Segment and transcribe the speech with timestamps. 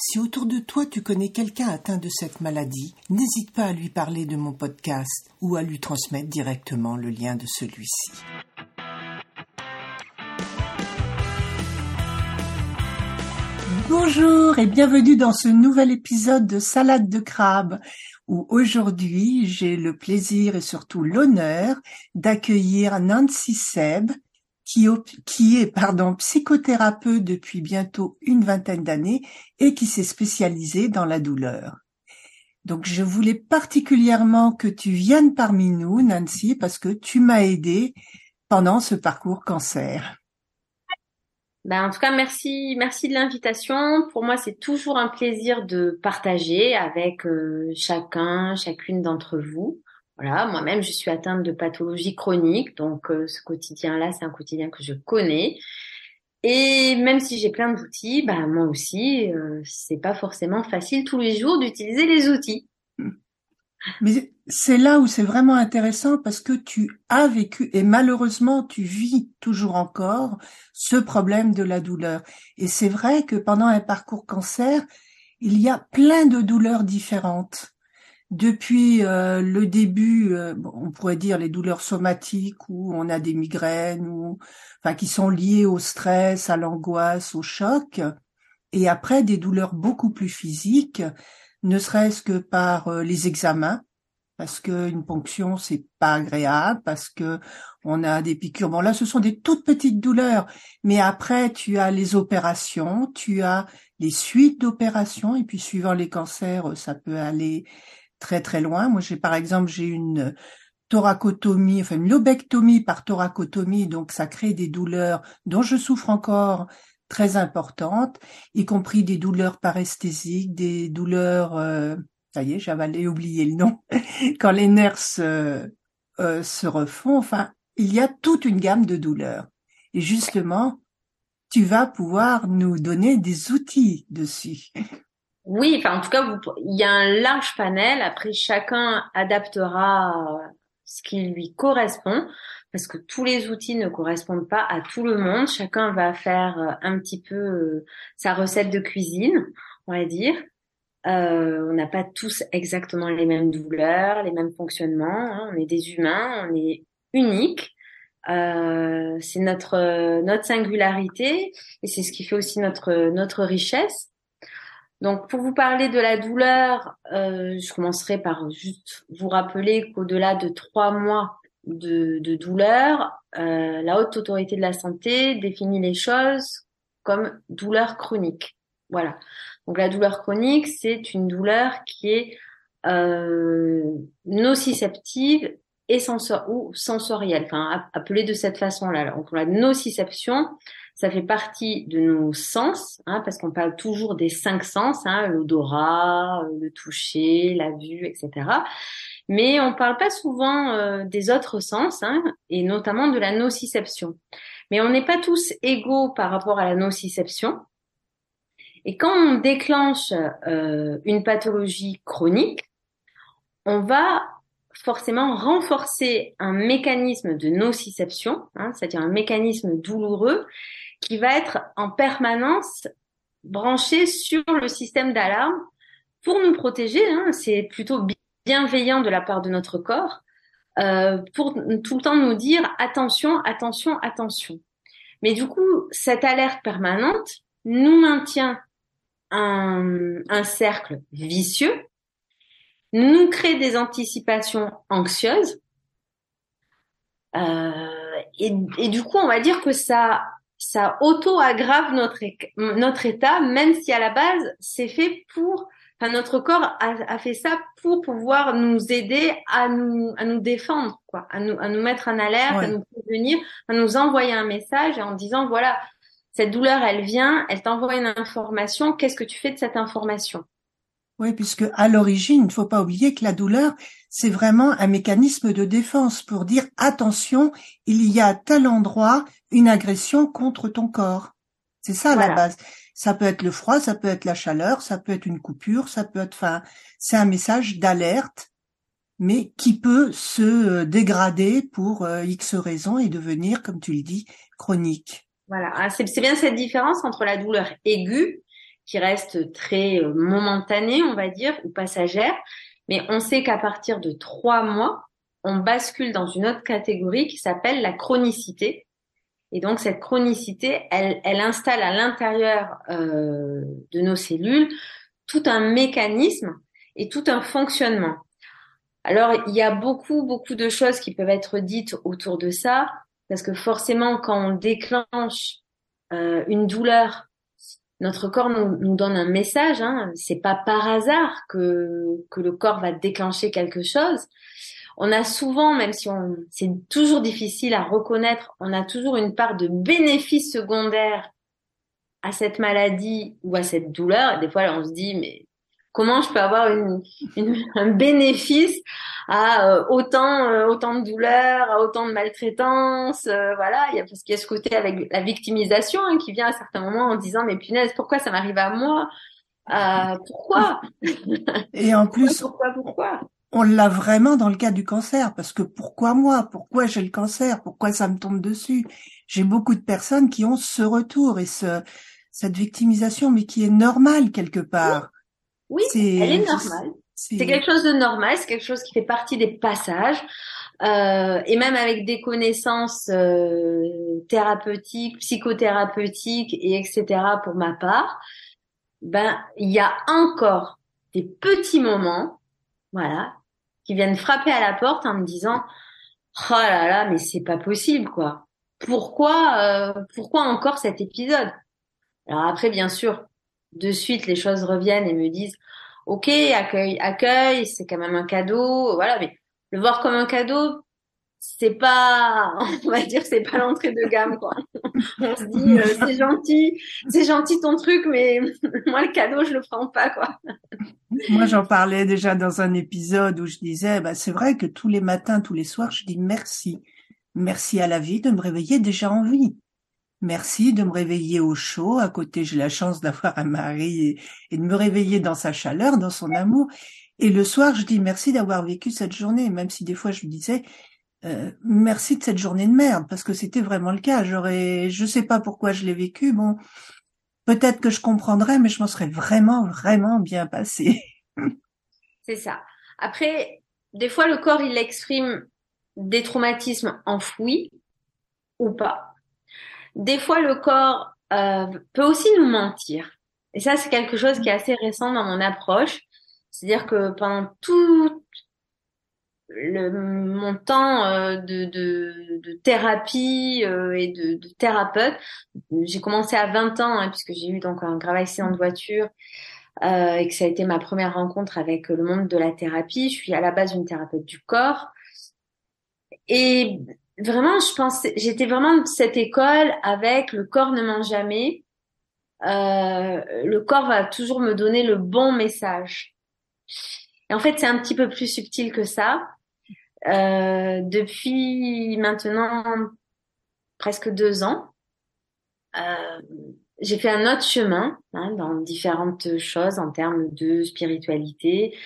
[0.00, 3.90] si autour de toi tu connais quelqu'un atteint de cette maladie, n'hésite pas à lui
[3.90, 8.12] parler de mon podcast ou à lui transmettre directement le lien de celui-ci.
[13.88, 17.80] Bonjour et bienvenue dans ce nouvel épisode de Salade de crabe
[18.28, 21.76] où aujourd'hui j'ai le plaisir et surtout l'honneur
[22.14, 24.12] d'accueillir Nancy Seb,
[24.68, 29.22] qui, est pardon, psychothérapeute depuis bientôt une vingtaine d'années
[29.58, 31.78] et qui s'est spécialisée dans la douleur.
[32.66, 37.94] Donc je voulais particulièrement que tu viennes parmi nous, Nancy, parce que tu m'as aidé
[38.50, 40.18] pendant ce parcours cancer.
[41.64, 44.06] Ben, en tout cas, merci, merci de l'invitation.
[44.12, 49.80] Pour moi, c'est toujours un plaisir de partager avec euh, chacun, chacune d'entre vous.
[50.18, 54.68] Voilà, moi-même, je suis atteinte de pathologie chronique, donc euh, ce quotidien-là, c'est un quotidien
[54.68, 55.58] que je connais.
[56.42, 61.18] Et même si j'ai plein d'outils, ben moi aussi, euh, c'est pas forcément facile tous
[61.18, 62.68] les jours d'utiliser les outils.
[64.00, 68.82] Mais c'est là où c'est vraiment intéressant parce que tu as vécu et malheureusement tu
[68.82, 70.38] vis toujours encore
[70.72, 72.22] ce problème de la douleur.
[72.56, 74.82] Et c'est vrai que pendant un parcours cancer,
[75.40, 77.77] il y a plein de douleurs différentes.
[78.30, 83.32] Depuis euh, le début, euh, on pourrait dire les douleurs somatiques où on a des
[83.32, 84.38] migraines ou
[84.82, 88.02] enfin qui sont liées au stress, à l'angoisse, au choc,
[88.72, 91.02] et après des douleurs beaucoup plus physiques
[91.62, 93.80] ne serait-ce que par euh, les examens,
[94.36, 97.40] parce qu'une ponction c'est pas agréable, parce que
[97.82, 98.68] on a des piqûres.
[98.68, 100.46] Bon là, ce sont des toutes petites douleurs,
[100.84, 103.66] mais après tu as les opérations, tu as
[103.98, 107.64] les suites d'opérations, et puis suivant les cancers, ça peut aller
[108.18, 108.88] très très loin.
[108.88, 110.34] Moi, j'ai par exemple j'ai une
[110.88, 116.66] thoracotomie, enfin une lobectomie par thoracotomie, donc ça crée des douleurs dont je souffre encore
[117.08, 118.18] très importantes,
[118.54, 121.96] y compris des douleurs paresthésiques, des douleurs, euh,
[122.34, 123.78] ça y est, j'avais oublié le nom,
[124.40, 125.70] quand les nerfs se,
[126.20, 127.16] euh, se refont.
[127.16, 129.46] Enfin, il y a toute une gamme de douleurs.
[129.94, 130.80] Et justement,
[131.50, 134.68] tu vas pouvoir nous donner des outils dessus.
[135.48, 138.02] Oui, enfin en tout cas, il y a un large panel.
[138.02, 140.42] Après, chacun adaptera
[140.84, 142.28] ce qui lui correspond
[142.70, 145.48] parce que tous les outils ne correspondent pas à tout le monde.
[145.48, 147.86] Chacun va faire euh, un petit peu euh,
[148.18, 149.46] sa recette de cuisine,
[149.86, 150.34] on va dire.
[151.06, 155.32] Euh, on n'a pas tous exactement les mêmes douleurs, les mêmes fonctionnements.
[155.32, 155.50] Hein.
[155.50, 157.74] On est des humains, on est uniques.
[158.28, 164.07] Euh, c'est notre notre singularité et c'est ce qui fait aussi notre notre richesse.
[165.00, 170.34] Donc, pour vous parler de la douleur, euh, je commencerai par juste vous rappeler qu'au-delà
[170.34, 176.62] de trois mois de, douleur, euh, la haute autorité de la santé définit les choses
[177.02, 178.56] comme douleur chronique.
[178.90, 179.18] Voilà.
[179.66, 182.38] Donc la douleur chronique, c'est une douleur qui est
[182.86, 183.82] euh,
[184.24, 185.56] nociceptive
[185.88, 189.10] et sensor ou sensorielle, enfin appelée de cette façon-là.
[189.12, 190.48] Donc la nociception,
[190.98, 195.28] ça fait partie de nos sens, hein, parce qu'on parle toujours des cinq sens, hein,
[195.28, 198.50] l'odorat, le toucher, la vue, etc.
[199.28, 204.18] Mais on parle pas souvent euh, des autres sens, hein, et notamment de la nociception.
[204.72, 207.60] Mais on n'est pas tous égaux par rapport à la nociception.
[208.84, 210.12] Et quand on déclenche
[210.48, 212.64] euh, une pathologie chronique,
[213.66, 214.22] on va
[214.74, 220.46] forcément renforcer un mécanisme de nociception, hein, c'est-à-dire un mécanisme douloureux
[221.00, 222.86] qui va être en permanence
[223.44, 225.60] branché sur le système d'alarme
[226.22, 227.08] pour nous protéger.
[227.10, 228.06] Hein, c'est plutôt
[228.44, 230.22] bienveillant de la part de notre corps
[230.78, 234.60] euh, pour tout le temps nous dire attention, attention, attention.
[235.22, 238.60] Mais du coup, cette alerte permanente nous maintient
[239.30, 241.84] un, un cercle vicieux
[242.92, 245.60] nous crée des anticipations anxieuses.
[247.36, 250.24] Euh, et, et, du coup, on va dire que ça,
[250.58, 252.18] ça auto-aggrave notre,
[252.56, 255.68] notre état, même si à la base, c'est fait pour,
[256.00, 260.40] enfin, notre corps a, a, fait ça pour pouvoir nous aider à nous, à nous
[260.40, 263.38] défendre, quoi, à nous, à nous mettre en alerte, à nous prévenir,
[263.68, 265.78] à nous envoyer un message en disant, voilà,
[266.32, 270.44] cette douleur, elle vient, elle t'envoie une information, qu'est-ce que tu fais de cette information?
[271.18, 273.72] Oui, puisque à l'origine, il ne faut pas oublier que la douleur,
[274.08, 277.52] c'est vraiment un mécanisme de défense pour dire attention,
[277.86, 281.34] il y a à tel endroit une agression contre ton corps.
[281.82, 282.56] C'est ça la base.
[282.94, 285.88] Ça peut être le froid, ça peut être la chaleur, ça peut être une coupure,
[285.88, 286.62] ça peut être, enfin,
[286.98, 288.50] c'est un message d'alerte,
[289.18, 294.02] mais qui peut se euh, dégrader pour euh, X raisons et devenir, comme tu le
[294.02, 294.26] dis,
[294.58, 295.28] chronique.
[295.48, 298.42] Voilà, ah, c'est bien cette différence entre la douleur aiguë
[298.84, 302.34] qui reste très euh, momentanée, on va dire, ou passagère.
[302.88, 305.06] Mais on sait qu'à partir de trois mois,
[305.44, 308.86] on bascule dans une autre catégorie qui s'appelle la chronicité.
[309.52, 313.62] Et donc cette chronicité, elle, elle installe à l'intérieur euh,
[313.92, 314.68] de nos cellules
[315.26, 316.56] tout un mécanisme
[316.96, 318.16] et tout un fonctionnement.
[319.04, 322.90] Alors il y a beaucoup beaucoup de choses qui peuvent être dites autour de ça,
[323.28, 325.58] parce que forcément quand on déclenche
[326.12, 327.27] euh, une douleur
[328.00, 329.80] notre corps nous, nous donne un message.
[329.80, 330.10] Hein.
[330.14, 334.26] C'est pas par hasard que que le corps va déclencher quelque chose.
[334.96, 339.34] On a souvent, même si on, c'est toujours difficile à reconnaître, on a toujours une
[339.34, 341.30] part de bénéfice secondaire
[342.22, 344.34] à cette maladie ou à cette douleur.
[344.34, 345.46] Et des fois, on se dit, mais
[345.92, 347.02] comment je peux avoir une,
[347.76, 348.80] un bénéfice
[349.28, 354.00] à euh, autant euh, autant de douleurs, à autant de maltraitance, euh, voilà, il y
[354.00, 356.80] a parce qu'il y a ce côté avec la victimisation hein, qui vient à certains
[356.80, 359.08] moments en disant mais punaise pourquoi ça m'arrive à moi?
[360.26, 360.80] Pourquoi?
[361.74, 363.20] Et en plus pourquoi pourquoi?
[363.52, 366.48] on l'a vraiment dans le cas du cancer, parce que pourquoi moi?
[366.50, 367.62] Pourquoi j'ai le cancer?
[367.62, 368.86] Pourquoi ça me tombe dessus?
[369.26, 371.82] J'ai beaucoup de personnes qui ont ce retour et ce,
[372.30, 375.10] cette victimisation, mais qui est normale quelque part.
[375.70, 376.92] Oui, elle est normale.
[377.20, 380.22] C'est quelque chose de normal, c'est quelque chose qui fait partie des passages.
[380.82, 387.20] Euh, et même avec des connaissances euh, thérapeutiques, psychothérapeutiques et etc.
[387.42, 388.20] pour ma part,
[389.02, 390.78] ben il y a encore
[391.12, 392.38] des petits moments,
[392.92, 393.32] voilà,
[393.82, 395.64] qui viennent frapper à la porte en me disant
[396.50, 398.46] oh là là mais c'est pas possible quoi.
[398.78, 401.50] Pourquoi euh, pourquoi encore cet épisode?
[402.28, 403.24] Alors après bien sûr
[403.72, 405.56] de suite les choses reviennent et me disent
[406.08, 409.36] ok accueil accueil c'est quand même un cadeau voilà mais
[409.70, 410.82] le voir comme un cadeau
[411.38, 414.56] c'est pas on va dire c'est pas l'entrée de gamme quoi.
[415.20, 418.40] On se dit euh, c'est gentil c'est gentil ton truc mais
[418.86, 420.38] moi le cadeau je le prends pas quoi.
[421.28, 424.88] Moi j'en parlais déjà dans un épisode où je disais bah c'est vrai que tous
[424.88, 426.82] les matins tous les soirs je dis merci.
[427.34, 429.54] Merci à la vie de me réveiller déjà en vie
[430.20, 431.98] Merci de me réveiller au chaud.
[431.98, 434.20] À côté, j'ai la chance d'avoir un mari
[434.50, 436.66] et, de me réveiller dans sa chaleur, dans son amour.
[437.20, 440.26] Et le soir, je dis merci d'avoir vécu cette journée, même si des fois je
[440.26, 440.62] me disais
[441.24, 444.24] euh, merci de cette journée de merde, parce que c'était vraiment le cas.
[444.24, 446.32] J'aurais, je sais pas pourquoi je l'ai vécu.
[446.32, 446.56] Bon,
[447.44, 451.02] peut-être que je comprendrais, mais je m'en serais vraiment, vraiment bien passé.
[452.22, 452.62] C'est ça.
[452.98, 453.62] Après,
[453.94, 455.46] des fois, le corps, il exprime
[455.96, 457.70] des traumatismes enfouis
[458.58, 459.07] ou pas
[459.98, 463.10] des fois le corps euh, peut aussi nous mentir.
[463.52, 466.00] Et ça, c'est quelque chose qui est assez récent dans mon approche.
[466.50, 468.24] C'est-à-dire que pendant tout
[469.48, 475.14] le, mon temps euh, de, de, de, thérapie euh, et de, de, thérapeute,
[475.82, 479.08] j'ai commencé à 20 ans, hein, puisque j'ai eu donc un grave accident de voiture
[479.82, 483.10] euh, et que ça a été ma première rencontre avec le monde de la thérapie.
[483.10, 484.88] Je suis à la base une thérapeute du corps.
[486.28, 486.80] Et
[487.18, 491.64] vraiment, je pensais, j'étais vraiment de cette école avec le corps ne ment jamais.
[492.44, 496.14] Euh, le corps va toujours me donner le bon message.
[497.30, 499.28] Et en fait, c'est un petit peu plus subtil que ça.
[500.06, 502.64] Euh, depuis maintenant
[503.78, 504.72] presque deux ans,
[505.76, 506.20] euh,
[506.80, 511.76] j'ai fait un autre chemin hein, dans différentes choses en termes de spiritualité,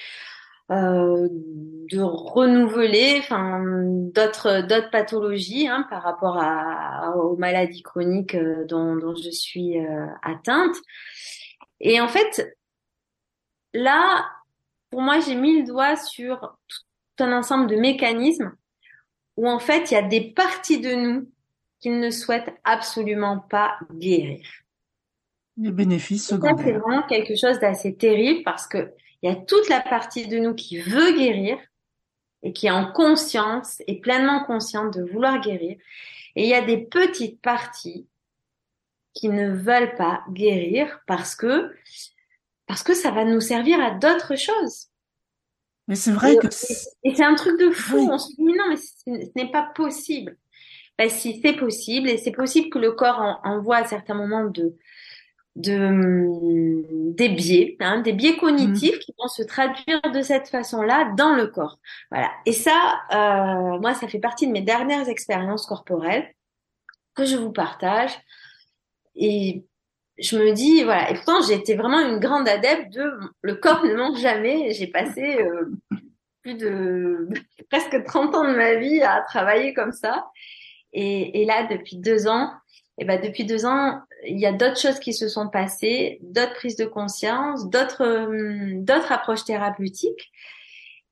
[0.72, 3.62] euh, de renouveler enfin
[4.14, 9.78] d'autres d'autres pathologies hein, par rapport à, aux maladies chroniques euh, dont, dont je suis
[9.78, 10.76] euh, atteinte
[11.80, 12.56] et en fait
[13.74, 14.24] là
[14.90, 18.52] pour moi j'ai mis le doigt sur tout un ensemble de mécanismes
[19.36, 21.30] où en fait il y a des parties de nous
[21.80, 24.46] qui ne souhaitent absolument pas guérir.
[25.58, 26.64] Les bénéfices secondaires.
[26.64, 30.38] C'est vraiment quelque chose d'assez terrible parce que Il y a toute la partie de
[30.38, 31.58] nous qui veut guérir
[32.42, 35.76] et qui est en conscience et pleinement consciente de vouloir guérir.
[36.34, 38.06] Et il y a des petites parties
[39.14, 41.72] qui ne veulent pas guérir parce que
[42.66, 44.88] parce que ça va nous servir à d'autres choses.
[45.88, 48.08] Mais c'est vrai que et c'est un truc de fou.
[48.10, 50.36] On se dit non mais ce n'est pas possible.
[50.98, 54.76] Ben, si c'est possible et c'est possible que le corps envoie à certains moments de
[55.56, 59.00] de des biais, hein, des biais cognitifs mmh.
[59.00, 61.78] qui vont se traduire de cette façon-là dans le corps.
[62.10, 62.30] Voilà.
[62.46, 66.32] Et ça, euh, moi, ça fait partie de mes dernières expériences corporelles
[67.14, 68.12] que je vous partage.
[69.14, 69.66] Et
[70.18, 71.10] je me dis, voilà.
[71.10, 74.72] Et pourtant, j'ai été vraiment une grande adepte de le corps ne ment jamais.
[74.72, 75.70] J'ai passé euh,
[76.42, 77.28] plus de
[77.70, 80.26] presque 30 ans de ma vie à travailler comme ça.
[80.94, 82.52] Et, et là, depuis deux ans,
[82.98, 86.54] et ben depuis deux ans, il y a d'autres choses qui se sont passées, d'autres
[86.54, 90.30] prises de conscience, d'autres euh, d'autres approches thérapeutiques,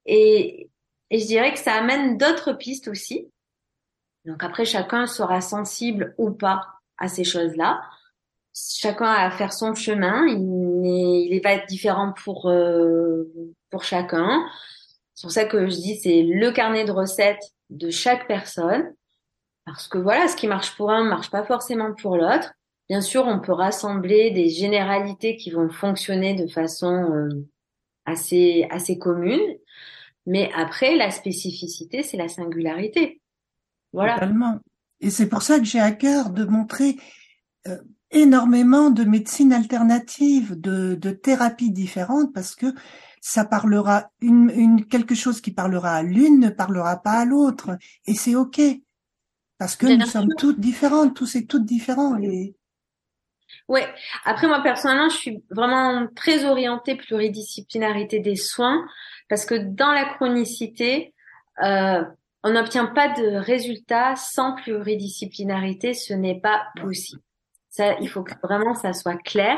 [0.07, 0.71] et,
[1.11, 3.29] et je dirais que ça amène d'autres pistes aussi.
[4.25, 6.63] Donc après, chacun sera sensible ou pas
[6.99, 7.83] à ces choses-là.
[8.55, 10.27] Chacun a à faire son chemin.
[10.27, 13.25] Il, est, il va être différent pour euh,
[13.71, 14.47] pour chacun.
[15.15, 18.93] C'est pour ça que je dis c'est le carnet de recettes de chaque personne.
[19.65, 22.53] Parce que voilà, ce qui marche pour un marche pas forcément pour l'autre.
[22.91, 27.29] Bien sûr, on peut rassembler des généralités qui vont fonctionner de façon euh,
[28.05, 29.39] assez assez commune,
[30.27, 33.21] mais après la spécificité, c'est la singularité.
[33.93, 34.15] Voilà.
[34.15, 34.59] Totalement.
[34.99, 36.97] Et c'est pour ça que j'ai à cœur de montrer
[37.69, 37.79] euh,
[38.11, 42.75] énormément de médecines alternatives, de, de thérapies différentes, parce que
[43.21, 47.79] ça parlera une, une quelque chose qui parlera à l'une ne parlera pas à l'autre,
[48.09, 48.61] et c'est ok.
[49.59, 52.19] Parce que nous sommes toutes différentes, tous et toutes différents.
[52.19, 52.57] Et...
[53.69, 53.87] Ouais.
[54.25, 58.85] Après, moi, personnellement, je suis vraiment très orientée pluridisciplinarité des soins
[59.29, 61.15] parce que dans la chronicité,
[61.63, 62.03] euh,
[62.43, 65.95] on n'obtient pas de résultats sans pluridisciplinarité.
[65.95, 67.23] Ce n'est pas possible.
[67.69, 69.57] Ça, il faut que vraiment ça soit clair.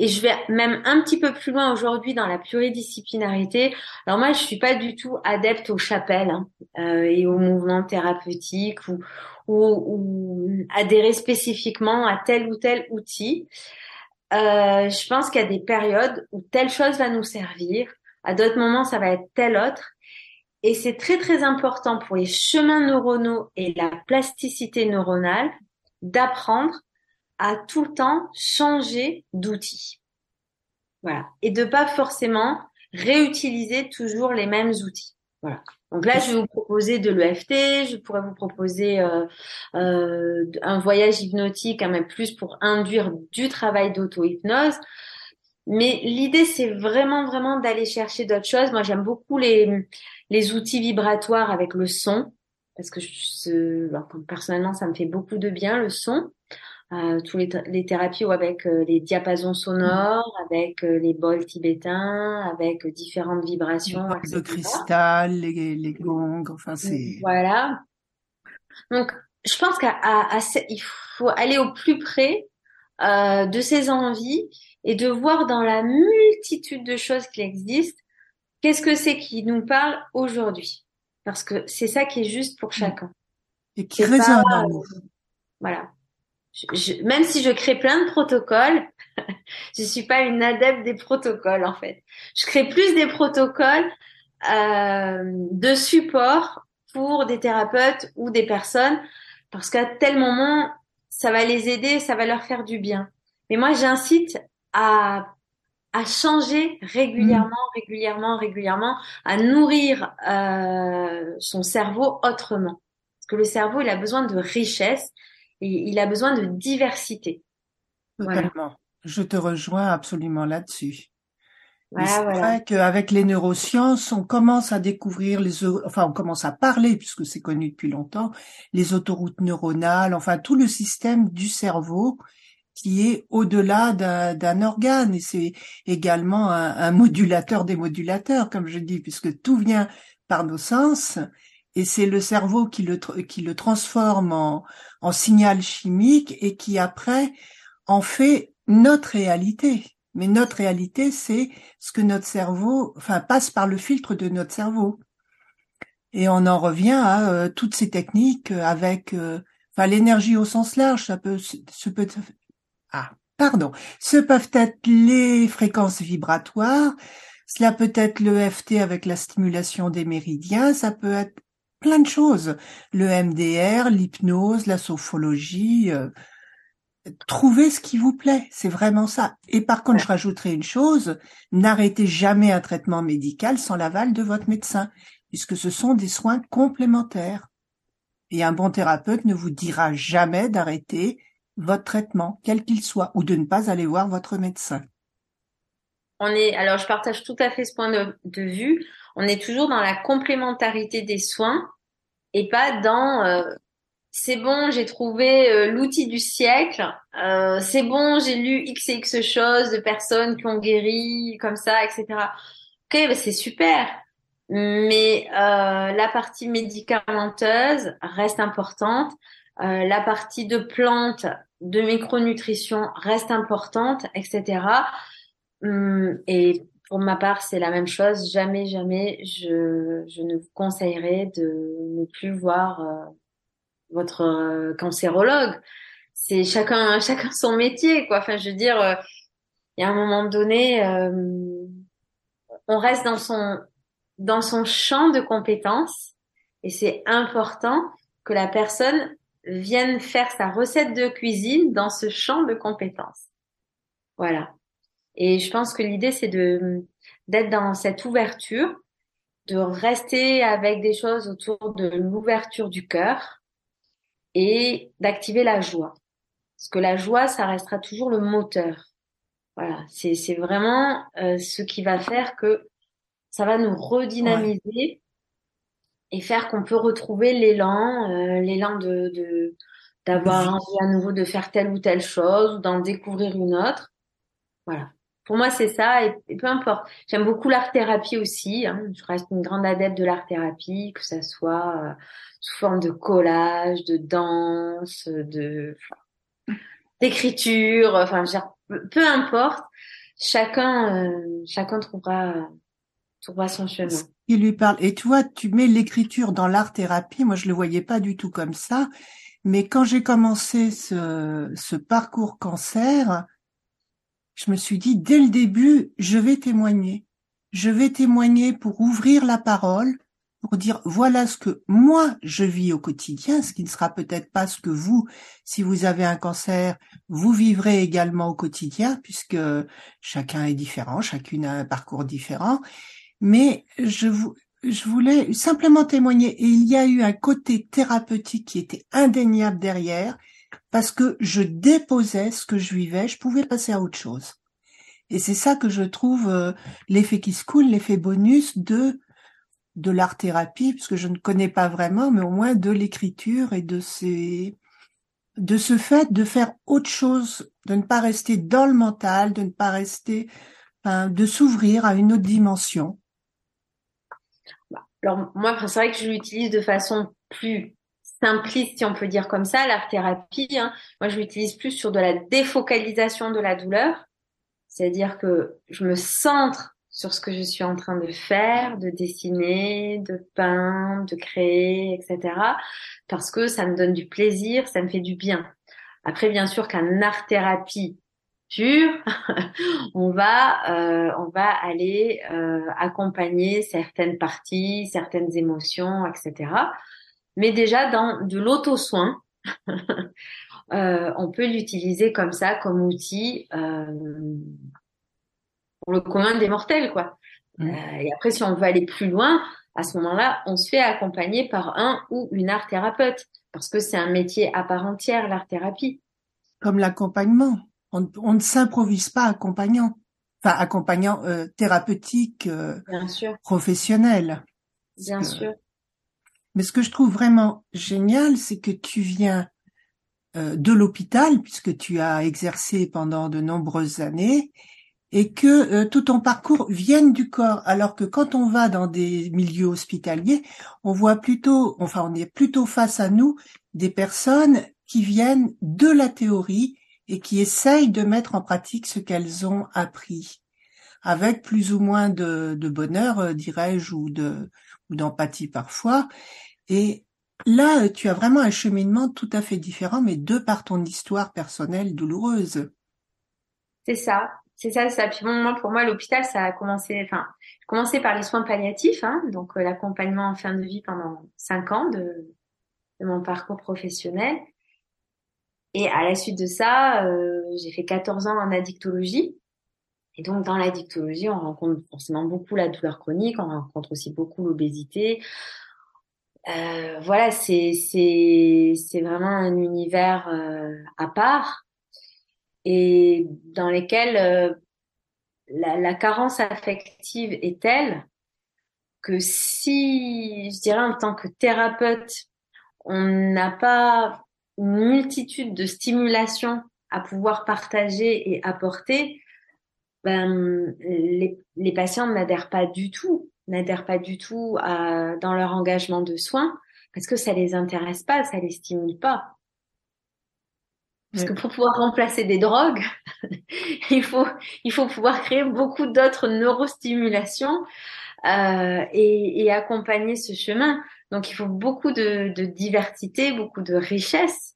[0.00, 3.74] Et je vais même un petit peu plus loin aujourd'hui dans la pluridisciplinarité.
[4.06, 6.48] Alors moi, je suis pas du tout adepte aux chapelles hein,
[6.78, 9.00] euh, et aux mouvements thérapeutiques ou,
[9.50, 13.48] ou, adhérer spécifiquement à tel ou tel outil.
[14.32, 17.92] Euh, je pense qu'il y a des périodes où telle chose va nous servir,
[18.22, 19.92] à d'autres moments ça va être tel autre.
[20.62, 25.50] Et c'est très très important pour les chemins neuronaux et la plasticité neuronale
[26.02, 26.74] d'apprendre
[27.38, 30.00] à tout le temps changer d'outil.
[31.02, 31.26] Voilà.
[31.40, 32.60] Et de pas forcément
[32.92, 35.14] réutiliser toujours les mêmes outils.
[35.42, 35.62] Voilà.
[35.92, 39.26] Donc là, je vais vous proposer de l'EFT, je pourrais vous proposer euh,
[39.74, 44.74] euh, un voyage hypnotique, hein, même plus pour induire du travail d'auto-hypnose.
[45.66, 48.70] Mais l'idée, c'est vraiment, vraiment d'aller chercher d'autres choses.
[48.72, 49.88] Moi, j'aime beaucoup les,
[50.30, 52.32] les outils vibratoires avec le son,
[52.76, 53.88] parce que je,
[54.26, 56.30] personnellement, ça me fait beaucoup de bien, le son.
[56.92, 61.46] Euh, tous les, les, thérapies ou avec euh, les diapasons sonores, avec euh, les bols
[61.46, 64.08] tibétains, avec différentes vibrations.
[64.24, 67.18] Les de cristal, les, les gongs, enfin c'est.
[67.20, 67.80] Voilà.
[68.90, 69.12] Donc,
[69.44, 72.48] je pense qu'il faut aller au plus près
[73.00, 74.50] de ses envies
[74.82, 78.02] et de voir dans la multitude de choses qui existent,
[78.60, 80.84] qu'est-ce que c'est qui nous parle aujourd'hui.
[81.24, 82.72] Parce que c'est ça qui est juste pour mmh.
[82.72, 83.12] chacun.
[83.76, 84.84] Et qui résonne en nous.
[85.60, 85.88] Voilà
[86.52, 88.82] je, même si je crée plein de protocoles,
[89.76, 92.02] je suis pas une adepte des protocoles en fait.
[92.36, 93.90] Je crée plus des protocoles
[94.50, 99.00] euh, de support pour des thérapeutes ou des personnes
[99.50, 100.70] parce qu'à tel moment
[101.08, 103.08] ça va les aider, ça va leur faire du bien.
[103.48, 104.40] Mais moi j'incite
[104.72, 105.26] à
[105.92, 107.74] à changer régulièrement, mmh.
[107.74, 112.80] régulièrement, régulièrement, à nourrir euh, son cerveau autrement.
[113.18, 115.12] Parce que le cerveau, il a besoin de richesse
[115.60, 117.42] il a besoin de diversité.
[118.18, 118.76] Totalement.
[119.04, 121.06] Je te rejoins absolument là-dessus.
[121.96, 126.96] c'est vrai qu'avec les neurosciences, on commence à découvrir les, enfin, on commence à parler,
[126.96, 128.30] puisque c'est connu depuis longtemps,
[128.72, 132.18] les autoroutes neuronales, enfin, tout le système du cerveau
[132.74, 135.52] qui est au-delà d'un organe et c'est
[135.86, 139.88] également un, un, modulateur des modulateurs, comme je dis, puisque tout vient
[140.28, 141.18] par nos sens
[141.74, 144.64] et c'est le cerveau qui le, qui le transforme en,
[145.00, 147.32] en signal chimique et qui après
[147.86, 149.84] en fait notre réalité.
[150.14, 154.52] Mais notre réalité, c'est ce que notre cerveau, enfin, passe par le filtre de notre
[154.52, 154.98] cerveau.
[156.12, 159.40] Et on en revient à euh, toutes ces techniques avec, euh,
[159.76, 162.08] enfin, l'énergie au sens large, ça peut, ce peut,
[162.92, 166.94] ah, pardon, ce peuvent être les fréquences vibratoires,
[167.46, 171.40] Cela peut être le FT avec la stimulation des méridiens, ça peut être
[171.80, 172.56] plein de choses.
[172.92, 175.90] Le MDR, l'hypnose, la sophologie.
[175.90, 176.08] Euh,
[177.26, 179.36] trouvez ce qui vous plaît, c'est vraiment ça.
[179.48, 181.18] Et par contre, je rajouterai une chose,
[181.52, 184.90] n'arrêtez jamais un traitement médical sans l'aval de votre médecin,
[185.28, 187.48] puisque ce sont des soins complémentaires.
[188.30, 191.18] Et un bon thérapeute ne vous dira jamais d'arrêter
[191.56, 194.82] votre traitement, quel qu'il soit, ou de ne pas aller voir votre médecin.
[196.20, 198.84] On est, alors je partage tout à fait ce point de, vue.
[199.16, 201.68] On est toujours dans la complémentarité des soins
[202.32, 203.42] et pas dans euh,
[204.10, 206.84] c'est bon, j'ai trouvé euh, l'outil du siècle,
[207.22, 211.56] euh, c'est bon, j'ai lu x et x choses de personnes qui ont guéri comme
[211.56, 212.06] ça, etc.
[212.92, 213.86] Ok, bah c'est super,
[214.48, 219.12] mais la partie médicamenteuse reste importante.
[219.58, 221.26] la partie de plantes,
[221.60, 224.60] de micronutrition reste importante, etc.
[226.26, 228.32] Et pour ma part, c'est la même chose.
[228.32, 233.04] Jamais, jamais, je, je ne vous conseillerais de ne plus voir euh,
[233.90, 235.58] votre euh, cancérologue.
[236.14, 238.18] C'est chacun, chacun son métier, quoi.
[238.18, 238.94] Enfin, je veux dire, euh,
[239.76, 240.82] il y a un moment donné,
[242.68, 243.58] on reste dans son
[244.18, 246.14] dans son champ de compétences
[246.62, 247.82] et c'est important
[248.24, 253.28] que la personne vienne faire sa recette de cuisine dans ce champ de compétences.
[254.18, 254.52] Voilà.
[255.16, 256.86] Et je pense que l'idée, c'est de
[257.28, 258.74] d'être dans cette ouverture,
[259.46, 263.40] de rester avec des choses autour de l'ouverture du cœur
[264.34, 265.94] et d'activer la joie.
[266.56, 268.86] Parce que la joie, ça restera toujours le moteur.
[269.56, 272.68] Voilà, c'est c'est vraiment euh, ce qui va faire que
[273.30, 275.00] ça va nous redynamiser
[276.12, 279.54] et faire qu'on peut retrouver l'élan, euh, l'élan de
[280.06, 283.92] d'avoir envie à nouveau de faire telle ou telle chose ou d'en découvrir une autre.
[284.66, 284.90] Voilà.
[285.24, 286.88] Pour moi, c'est ça, et, peu importe.
[287.06, 288.66] J'aime beaucoup l'art-thérapie aussi.
[288.66, 288.82] Hein.
[288.92, 291.92] Je reste une grande adepte de l'art-thérapie, que ça soit euh,
[292.40, 295.76] sous forme de collage, de danse, de
[297.00, 297.94] d'écriture.
[297.94, 298.24] Enfin,
[298.90, 299.64] peu importe.
[300.18, 302.34] Chacun, euh, chacun trouvera
[303.22, 303.88] trouvera son chemin.
[304.28, 304.76] Il lui parle.
[304.80, 307.24] Et tu vois, tu mets l'écriture dans l'art-thérapie.
[307.24, 308.88] Moi, je le voyais pas du tout comme ça.
[309.44, 313.26] Mais quand j'ai commencé ce, ce parcours cancer,
[314.44, 317.04] je me suis dit dès le début, je vais témoigner.
[317.52, 319.98] Je vais témoigner pour ouvrir la parole,
[320.40, 324.30] pour dire voilà ce que moi je vis au quotidien, ce qui ne sera peut-être
[324.32, 325.06] pas ce que vous,
[325.44, 329.36] si vous avez un cancer, vous vivrez également au quotidien, puisque
[330.00, 332.60] chacun est différent, chacune a un parcours différent.
[333.20, 334.08] Mais je
[334.62, 339.58] je voulais simplement témoigner et il y a eu un côté thérapeutique qui était indéniable
[339.58, 340.18] derrière
[340.70, 344.34] parce que je déposais ce que je vivais, je pouvais passer à autre chose.
[345.10, 346.52] Et c'est ça que je trouve euh,
[346.88, 349.00] l'effet qui se coule, l'effet bonus de
[349.76, 353.62] de l'art thérapie, puisque je ne connais pas vraiment, mais au moins de l'écriture et
[353.62, 354.58] de ces
[355.36, 359.42] de ce fait de faire autre chose, de ne pas rester dans le mental, de
[359.42, 360.28] ne pas rester,
[360.84, 362.98] de s'ouvrir à une autre dimension.
[364.70, 367.74] Bah, alors moi, c'est vrai que je l'utilise de façon plus
[368.22, 370.58] simpliste, si on peut dire comme ça, l'art thérapie.
[370.58, 370.72] Hein.
[371.00, 374.06] Moi, je l'utilise plus sur de la défocalisation de la douleur,
[374.68, 378.90] c'est-à-dire que je me centre sur ce que je suis en train de faire, de
[378.90, 382.34] dessiner, de peindre, de créer, etc.
[383.08, 385.46] Parce que ça me donne du plaisir, ça me fait du bien.
[386.04, 387.98] Après, bien sûr qu'un art thérapie
[388.48, 388.90] pur,
[389.94, 396.50] on va euh, on va aller euh, accompagner certaines parties, certaines émotions, etc.
[397.36, 399.20] Mais déjà dans de l'auto-soin,
[400.72, 404.36] euh, on peut l'utiliser comme ça, comme outil euh,
[405.80, 407.18] pour le commun des mortels, quoi.
[407.58, 407.68] Mmh.
[407.68, 409.42] Euh, et après, si on veut aller plus loin,
[409.74, 413.80] à ce moment-là, on se fait accompagner par un ou une art thérapeute, parce que
[413.80, 416.00] c'est un métier à part entière, l'art thérapie.
[416.60, 417.58] Comme l'accompagnement,
[417.92, 419.98] on, ne s'improvise pas accompagnant,
[420.42, 421.22] enfin accompagnant
[421.56, 422.48] thérapeutique,
[422.88, 423.36] Bien sûr.
[423.42, 424.44] professionnel.
[424.98, 425.54] Bien sûr.
[426.54, 429.48] Mais ce que je trouve vraiment génial, c'est que tu viens
[430.36, 434.52] euh, de l'hôpital, puisque tu as exercé pendant de nombreuses années,
[435.12, 438.86] et que euh, tout ton parcours vienne du corps, alors que quand on va dans
[438.86, 440.42] des milieux hospitaliers,
[440.84, 443.36] on voit plutôt, enfin on est plutôt face à nous
[443.74, 446.76] des personnes qui viennent de la théorie
[447.08, 450.40] et qui essayent de mettre en pratique ce qu'elles ont appris,
[451.02, 454.48] avec plus ou moins de, bonheur, euh, dirais-je, ou de
[454.90, 456.08] ou d'empathie parfois.
[456.68, 457.04] Et
[457.46, 461.32] là, tu as vraiment un cheminement tout à fait différent, mais de par ton histoire
[461.32, 462.70] personnelle douloureuse.
[463.86, 464.30] C'est ça.
[464.56, 465.08] c'est ça, ça.
[465.08, 467.26] Puis bon, moi, pour moi, l'hôpital, ça a commencé, enfin,
[467.66, 471.72] commencé par les soins palliatifs, hein, donc euh, l'accompagnement en fin de vie pendant cinq
[471.72, 472.34] ans de,
[473.00, 474.36] de mon parcours professionnel.
[475.74, 479.39] Et à la suite de ça, euh, j'ai fait 14 ans en addictologie.
[480.20, 484.46] Et donc, dans l'addictologie, on rencontre forcément beaucoup la douleur chronique, on rencontre aussi beaucoup
[484.46, 485.24] l'obésité.
[486.46, 491.64] Euh, voilà, c'est c'est vraiment un univers euh, à part
[492.66, 494.54] et dans lesquels euh,
[495.48, 498.04] la, la, carence affective est telle
[499.00, 502.12] que si, je dirais en tant que thérapeute,
[502.84, 504.22] on n'a pas
[504.58, 509.19] une multitude de stimulations à pouvoir partager et apporter,
[510.04, 515.52] ben, les, les patients n'adhèrent pas du tout, n'adhèrent pas du tout à, dans leur
[515.52, 516.58] engagement de soins
[516.94, 519.36] parce que ça les intéresse pas, ça les stimule pas.
[521.12, 522.82] Parce que pour pouvoir remplacer des drogues,
[523.90, 524.26] il faut
[524.62, 527.64] il faut pouvoir créer beaucoup d'autres neurostimulations
[528.24, 530.80] euh, et, et, accompagner ce chemin.
[531.10, 534.54] Donc il faut beaucoup de, de diversité, beaucoup de richesse,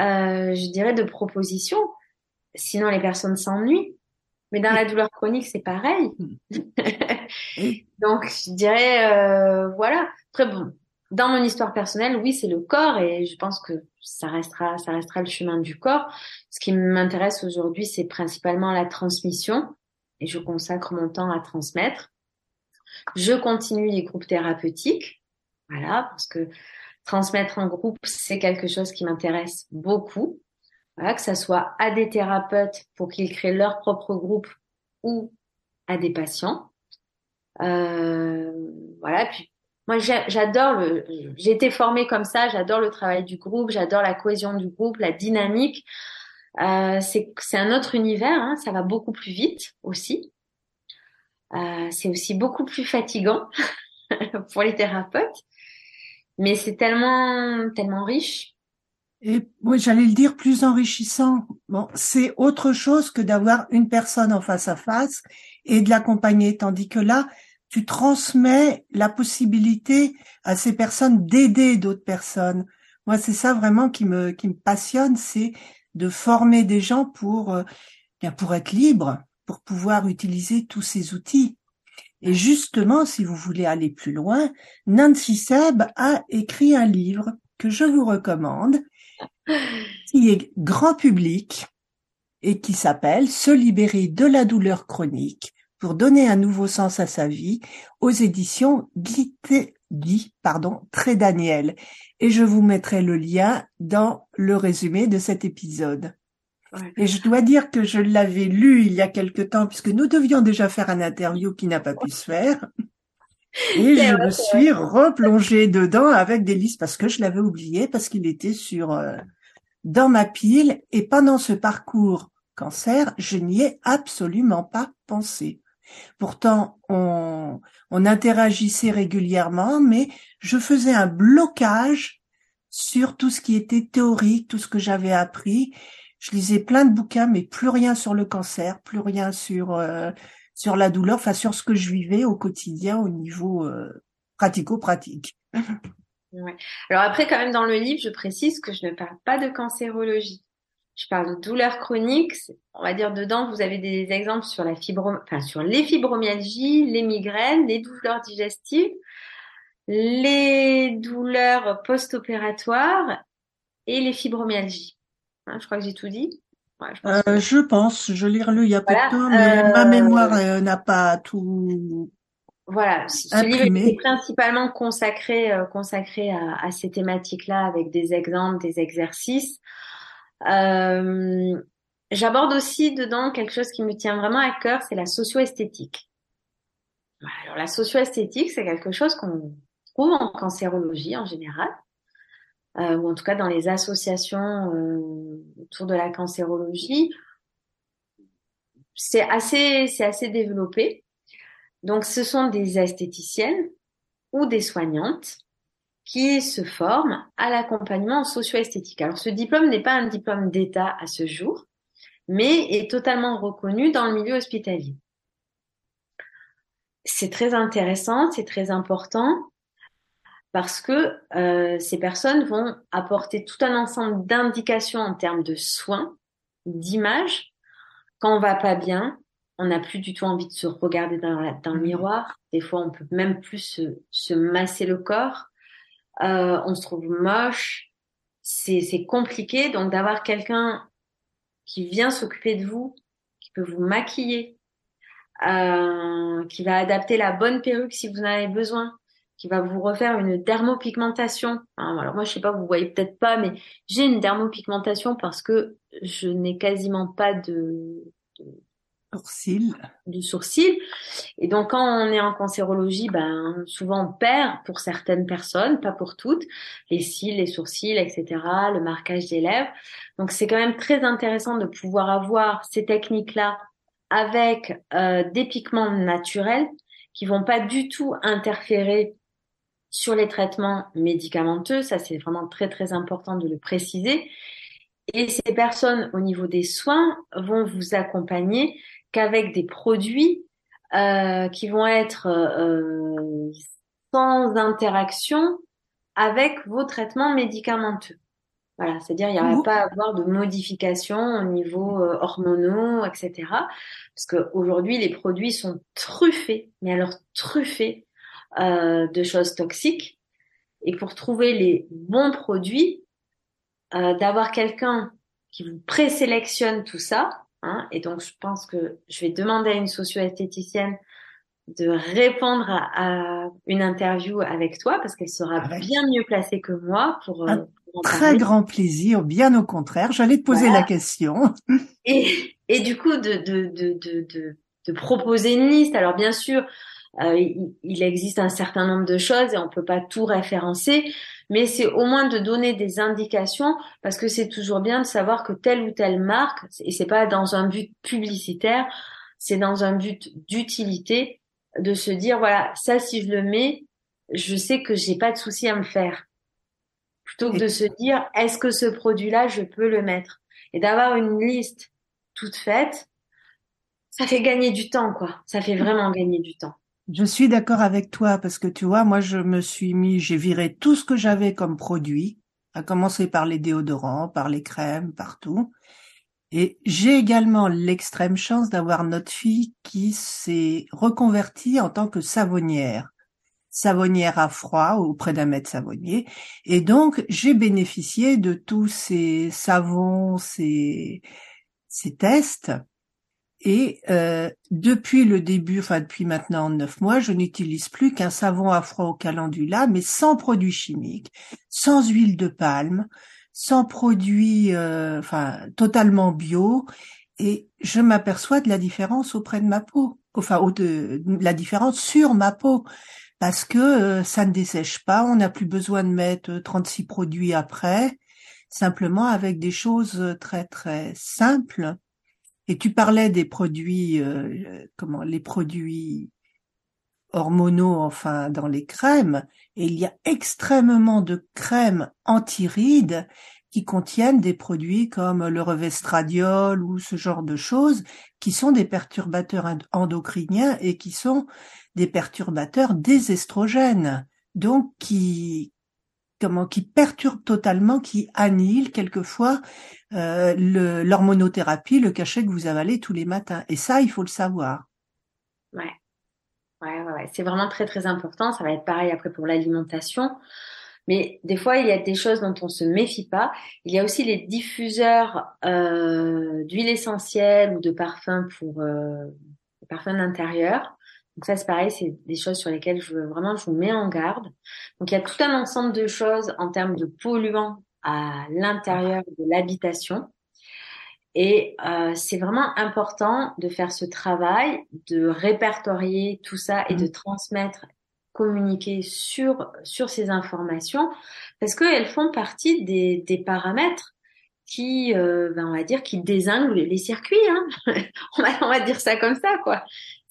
[0.00, 1.90] euh, je dirais de propositions.
[2.56, 3.94] Sinon les personnes s'ennuient.
[4.52, 6.10] Mais dans la douleur chronique c'est pareil.
[7.98, 10.08] Donc je dirais euh, voilà.
[10.32, 10.72] Très bon,
[11.10, 14.92] dans mon histoire personnelle, oui, c'est le corps et je pense que ça restera, ça
[14.92, 16.12] restera le chemin du corps.
[16.50, 19.74] Ce qui m'intéresse aujourd'hui, c'est principalement la transmission
[20.20, 22.12] et je consacre mon temps à transmettre.
[23.16, 25.22] Je continue les groupes thérapeutiques,
[25.68, 26.48] voilà, parce que
[27.04, 30.40] transmettre en groupe, c'est quelque chose qui m'intéresse beaucoup.
[30.98, 34.48] Voilà, que ça soit à des thérapeutes pour qu'ils créent leur propre groupe
[35.04, 35.32] ou
[35.86, 36.72] à des patients.
[37.62, 38.52] Euh,
[39.00, 39.48] voilà, puis
[39.86, 41.04] moi, j'adore le.
[41.36, 42.48] J'ai été formée comme ça.
[42.48, 43.70] J'adore le travail du groupe.
[43.70, 45.86] J'adore la cohésion du groupe, la dynamique.
[46.60, 48.42] Euh, c'est un autre univers.
[48.42, 50.32] Hein, ça va beaucoup plus vite aussi.
[51.54, 53.48] Euh, c'est aussi beaucoup plus fatigant
[54.52, 55.44] pour les thérapeutes,
[56.36, 58.57] mais c'est tellement tellement riche.
[59.20, 61.46] Et oui, j'allais le dire, plus enrichissant.
[61.68, 65.22] Bon, c'est autre chose que d'avoir une personne en face à face
[65.64, 67.28] et de l'accompagner, tandis que là,
[67.68, 72.64] tu transmets la possibilité à ces personnes d'aider d'autres personnes.
[73.06, 75.52] Moi, c'est ça vraiment qui me qui me passionne, c'est
[75.94, 77.64] de former des gens pour euh,
[78.36, 81.56] pour être libres, pour pouvoir utiliser tous ces outils.
[82.22, 84.50] Et justement, si vous voulez aller plus loin,
[84.86, 88.80] Nancy Seb a écrit un livre que je vous recommande,
[90.10, 91.66] qui est grand public
[92.42, 97.06] et qui s'appelle Se libérer de la douleur chronique pour donner un nouveau sens à
[97.06, 97.60] sa vie
[98.00, 98.88] aux éditions
[99.90, 101.74] Guy, pardon, Très Daniel.
[102.20, 106.14] Et je vous mettrai le lien dans le résumé de cet épisode.
[106.96, 110.06] Et je dois dire que je l'avais lu il y a quelque temps puisque nous
[110.06, 112.66] devions déjà faire un interview qui n'a pas pu se faire.
[113.76, 118.08] Et je me suis replongée dedans avec des listes parce que je l'avais oublié parce
[118.08, 119.16] qu'il était sur euh,
[119.84, 125.60] dans ma pile et pendant ce parcours cancer, je n'y ai absolument pas pensé.
[126.18, 130.08] Pourtant, on, on interagissait régulièrement, mais
[130.40, 132.20] je faisais un blocage
[132.70, 135.72] sur tout ce qui était théorique, tout ce que j'avais appris.
[136.18, 140.10] Je lisais plein de bouquins, mais plus rien sur le cancer, plus rien sur euh,
[140.58, 144.02] sur la douleur, enfin sur ce que je vivais au quotidien au niveau euh,
[144.36, 145.36] pratico-pratique.
[145.54, 149.48] Alors après, quand même, dans le livre, je précise que je ne parle pas de
[149.48, 150.42] cancérologie
[150.98, 152.34] je parle de douleurs chroniques.
[152.74, 157.02] On va dire dedans, vous avez des exemples sur la enfin sur les fibromyalgies, les
[157.02, 158.92] migraines, les douleurs digestives,
[159.86, 163.22] les douleurs post-opératoires
[163.86, 164.98] et les fibromyalgies.
[165.46, 166.42] Hein, je crois que j'ai tout dit.
[167.04, 168.12] Euh, je, pense.
[168.12, 170.76] Je l'ai relu il y a peu de temps, mais ma euh, mémoire euh, n'a
[170.76, 172.10] pas tout.
[172.66, 178.78] Voilà, ce livre est principalement consacré consacré à, à ces thématiques-là avec des exemples, des
[178.78, 179.58] exercices.
[182.10, 186.08] J'aborde aussi dedans quelque chose qui me tient vraiment à cœur, c'est la socio-esthétique.
[187.44, 189.54] Alors la socio-esthétique, c'est quelque chose qu'on
[189.94, 191.68] trouve en cancérologie en général,
[192.78, 197.12] euh, ou en tout cas dans les associations euh, autour de la cancérologie.
[198.94, 201.04] C'est assez, c'est assez développé.
[201.82, 203.68] Donc ce sont des esthéticiennes
[204.32, 205.38] ou des soignantes
[206.04, 209.02] qui se forme à l'accompagnement socio-esthétique.
[209.02, 211.66] Alors ce diplôme n'est pas un diplôme d'État à ce jour,
[212.28, 214.96] mais est totalement reconnu dans le milieu hospitalier.
[217.04, 219.50] C'est très intéressant, c'est très important
[220.52, 226.16] parce que euh, ces personnes vont apporter tout un ensemble d'indications en termes de soins,
[226.66, 227.52] d'images,
[228.18, 229.18] quand on va pas bien,
[229.58, 231.82] on n'a plus du tout envie de se regarder dans, dans le mmh.
[231.82, 232.38] miroir.
[232.52, 235.46] Des fois, on peut même plus se, se masser le corps.
[236.22, 237.92] Euh, on se trouve moche.
[238.40, 239.68] C'est compliqué.
[239.68, 240.88] Donc, d'avoir quelqu'un
[241.64, 242.96] qui vient s'occuper de vous,
[243.40, 244.58] qui peut vous maquiller,
[245.46, 248.97] euh, qui va adapter la bonne perruque si vous en avez besoin,
[249.38, 251.60] qui va vous refaire une dermopigmentation.
[251.76, 253.52] Alors moi, je sais pas, vous voyez peut-être pas, mais
[253.86, 258.02] j'ai une dermopigmentation parce que je n'ai quasiment pas de,
[258.40, 258.62] de
[259.14, 259.74] sourcil.
[260.06, 260.78] Du sourcil.
[261.38, 265.92] Et donc, quand on est en cancérologie, ben, souvent on perd pour certaines personnes, pas
[265.92, 266.44] pour toutes,
[266.90, 268.24] les cils, les sourcils, etc.,
[268.74, 269.70] le marquage des lèvres.
[270.18, 273.58] Donc, c'est quand même très intéressant de pouvoir avoir ces techniques-là
[274.10, 276.66] avec euh, des pigments naturels
[277.14, 279.14] qui vont pas du tout interférer
[279.90, 281.82] sur les traitements médicamenteux.
[281.82, 284.30] Ça, c'est vraiment très, très important de le préciser.
[285.14, 288.78] Et ces personnes, au niveau des soins, vont vous accompagner
[289.12, 290.44] qu'avec des produits
[290.94, 293.50] euh, qui vont être euh,
[294.12, 295.58] sans interaction
[296.14, 298.18] avec vos traitements médicamenteux.
[298.76, 303.32] Voilà, c'est-à-dire il n'y aura pas à avoir de modifications au niveau euh, hormonaux, etc.
[304.14, 308.06] Parce qu'aujourd'hui, les produits sont truffés, mais alors truffés
[308.58, 310.18] euh, de choses toxiques.
[310.82, 313.04] Et pour trouver les bons produits,
[313.94, 315.12] euh, d'avoir quelqu'un
[315.50, 319.74] qui vous présélectionne tout ça, Hein, et donc, je pense que je vais demander à
[319.74, 320.96] une socio-esthéticienne
[321.76, 327.18] de répondre à, une interview avec toi parce qu'elle sera bien mieux placée que moi
[327.24, 327.66] pour, euh, Un
[328.02, 330.12] très grand plaisir, bien au contraire.
[330.12, 331.52] J'allais te poser la question.
[332.04, 334.56] Et, et du coup, de, de, de, de,
[334.86, 335.94] de proposer une liste.
[335.94, 336.64] Alors, bien sûr,
[337.20, 337.36] euh,
[337.82, 341.12] il, existe un certain nombre de choses et on peut pas tout référencer,
[341.50, 345.42] mais c'est au moins de donner des indications parce que c'est toujours bien de savoir
[345.42, 348.86] que telle ou telle marque, et c'est pas dans un but publicitaire,
[349.38, 351.40] c'est dans un but d'utilité,
[351.78, 353.84] de se dire voilà, ça si je le mets,
[354.32, 356.24] je sais que j'ai pas de souci à me faire.
[357.24, 360.40] Plutôt que de se dire est-ce que ce produit-là, je peux le mettre?
[360.72, 361.90] Et d'avoir une liste
[362.34, 363.08] toute faite,
[364.10, 365.40] ça fait gagner du temps, quoi.
[365.46, 366.74] Ça fait vraiment gagner du temps.
[367.10, 370.36] Je suis d'accord avec toi parce que tu vois, moi je me suis mis, j'ai
[370.36, 372.38] viré tout ce que j'avais comme produit,
[372.74, 375.72] à commencer par les déodorants, par les crèmes, partout.
[376.52, 383.08] Et j'ai également l'extrême chance d'avoir notre fille qui s'est reconvertie en tant que savonnière.
[383.70, 386.26] Savonnière à froid auprès d'un maître savonnier.
[386.66, 391.22] Et donc, j'ai bénéficié de tous ces savons, ces,
[391.88, 392.72] ces tests
[393.60, 398.70] et euh, depuis le début, enfin depuis maintenant neuf mois, je n'utilise plus qu'un savon
[398.70, 401.32] à froid au calendula, mais sans produits chimiques,
[401.68, 403.08] sans huile de palme,
[403.52, 406.86] sans produits, euh, enfin totalement bio,
[407.40, 412.34] et je m'aperçois de la différence auprès de ma peau, enfin de, la différence sur
[412.34, 412.84] ma peau,
[413.40, 417.54] parce que euh, ça ne dessèche pas, on n'a plus besoin de mettre 36 produits
[417.54, 418.18] après,
[418.68, 421.96] simplement avec des choses très très simples
[422.68, 426.30] et tu parlais des produits, euh, comment, les produits
[427.32, 429.46] hormonaux, enfin, dans les crèmes.
[429.76, 433.26] Et il y a extrêmement de crèmes anti-rides
[433.70, 438.02] qui contiennent des produits comme le revestradiol ou ce genre de choses
[438.40, 441.46] qui sont des perturbateurs endocriniens et qui sont
[441.94, 444.26] des perturbateurs des estrogènes.
[444.54, 445.72] Donc, qui,
[446.40, 449.60] comment qui perturbe totalement, qui annihile quelquefois
[450.14, 450.54] euh,
[451.04, 453.64] l'hormonothérapie, le, cachet que vous avalez tous les matins.
[453.68, 454.84] Et ça, il faut le savoir.
[455.72, 455.92] Ouais.
[456.80, 457.30] Ouais, ouais, ouais.
[457.32, 458.52] c'est vraiment très très important.
[458.52, 460.30] Ça va être pareil après pour l'alimentation.
[461.08, 463.50] Mais des fois, il y a des choses dont on se méfie pas.
[463.84, 469.24] Il y a aussi les diffuseurs euh, d'huile essentielle ou de parfums pour euh,
[469.88, 470.97] parfums d'intérieur.
[471.38, 473.92] Donc ça, c'est pareil, c'est des choses sur lesquelles je veux vraiment, je vous mets
[473.92, 474.46] en garde.
[474.98, 479.22] Donc il y a tout un ensemble de choses en termes de polluants à l'intérieur
[479.38, 480.26] de l'habitation.
[481.36, 487.04] Et euh, c'est vraiment important de faire ce travail, de répertorier tout ça et de
[487.04, 487.12] mmh.
[487.12, 487.86] transmettre,
[488.32, 491.08] communiquer sur sur ces informations,
[491.60, 494.16] parce qu'elles font partie des, des paramètres
[494.66, 497.36] qui, euh, ben on va dire, qui désinguent les, circuits.
[497.48, 497.66] Hein
[498.38, 499.84] on, va, on va dire ça comme ça, quoi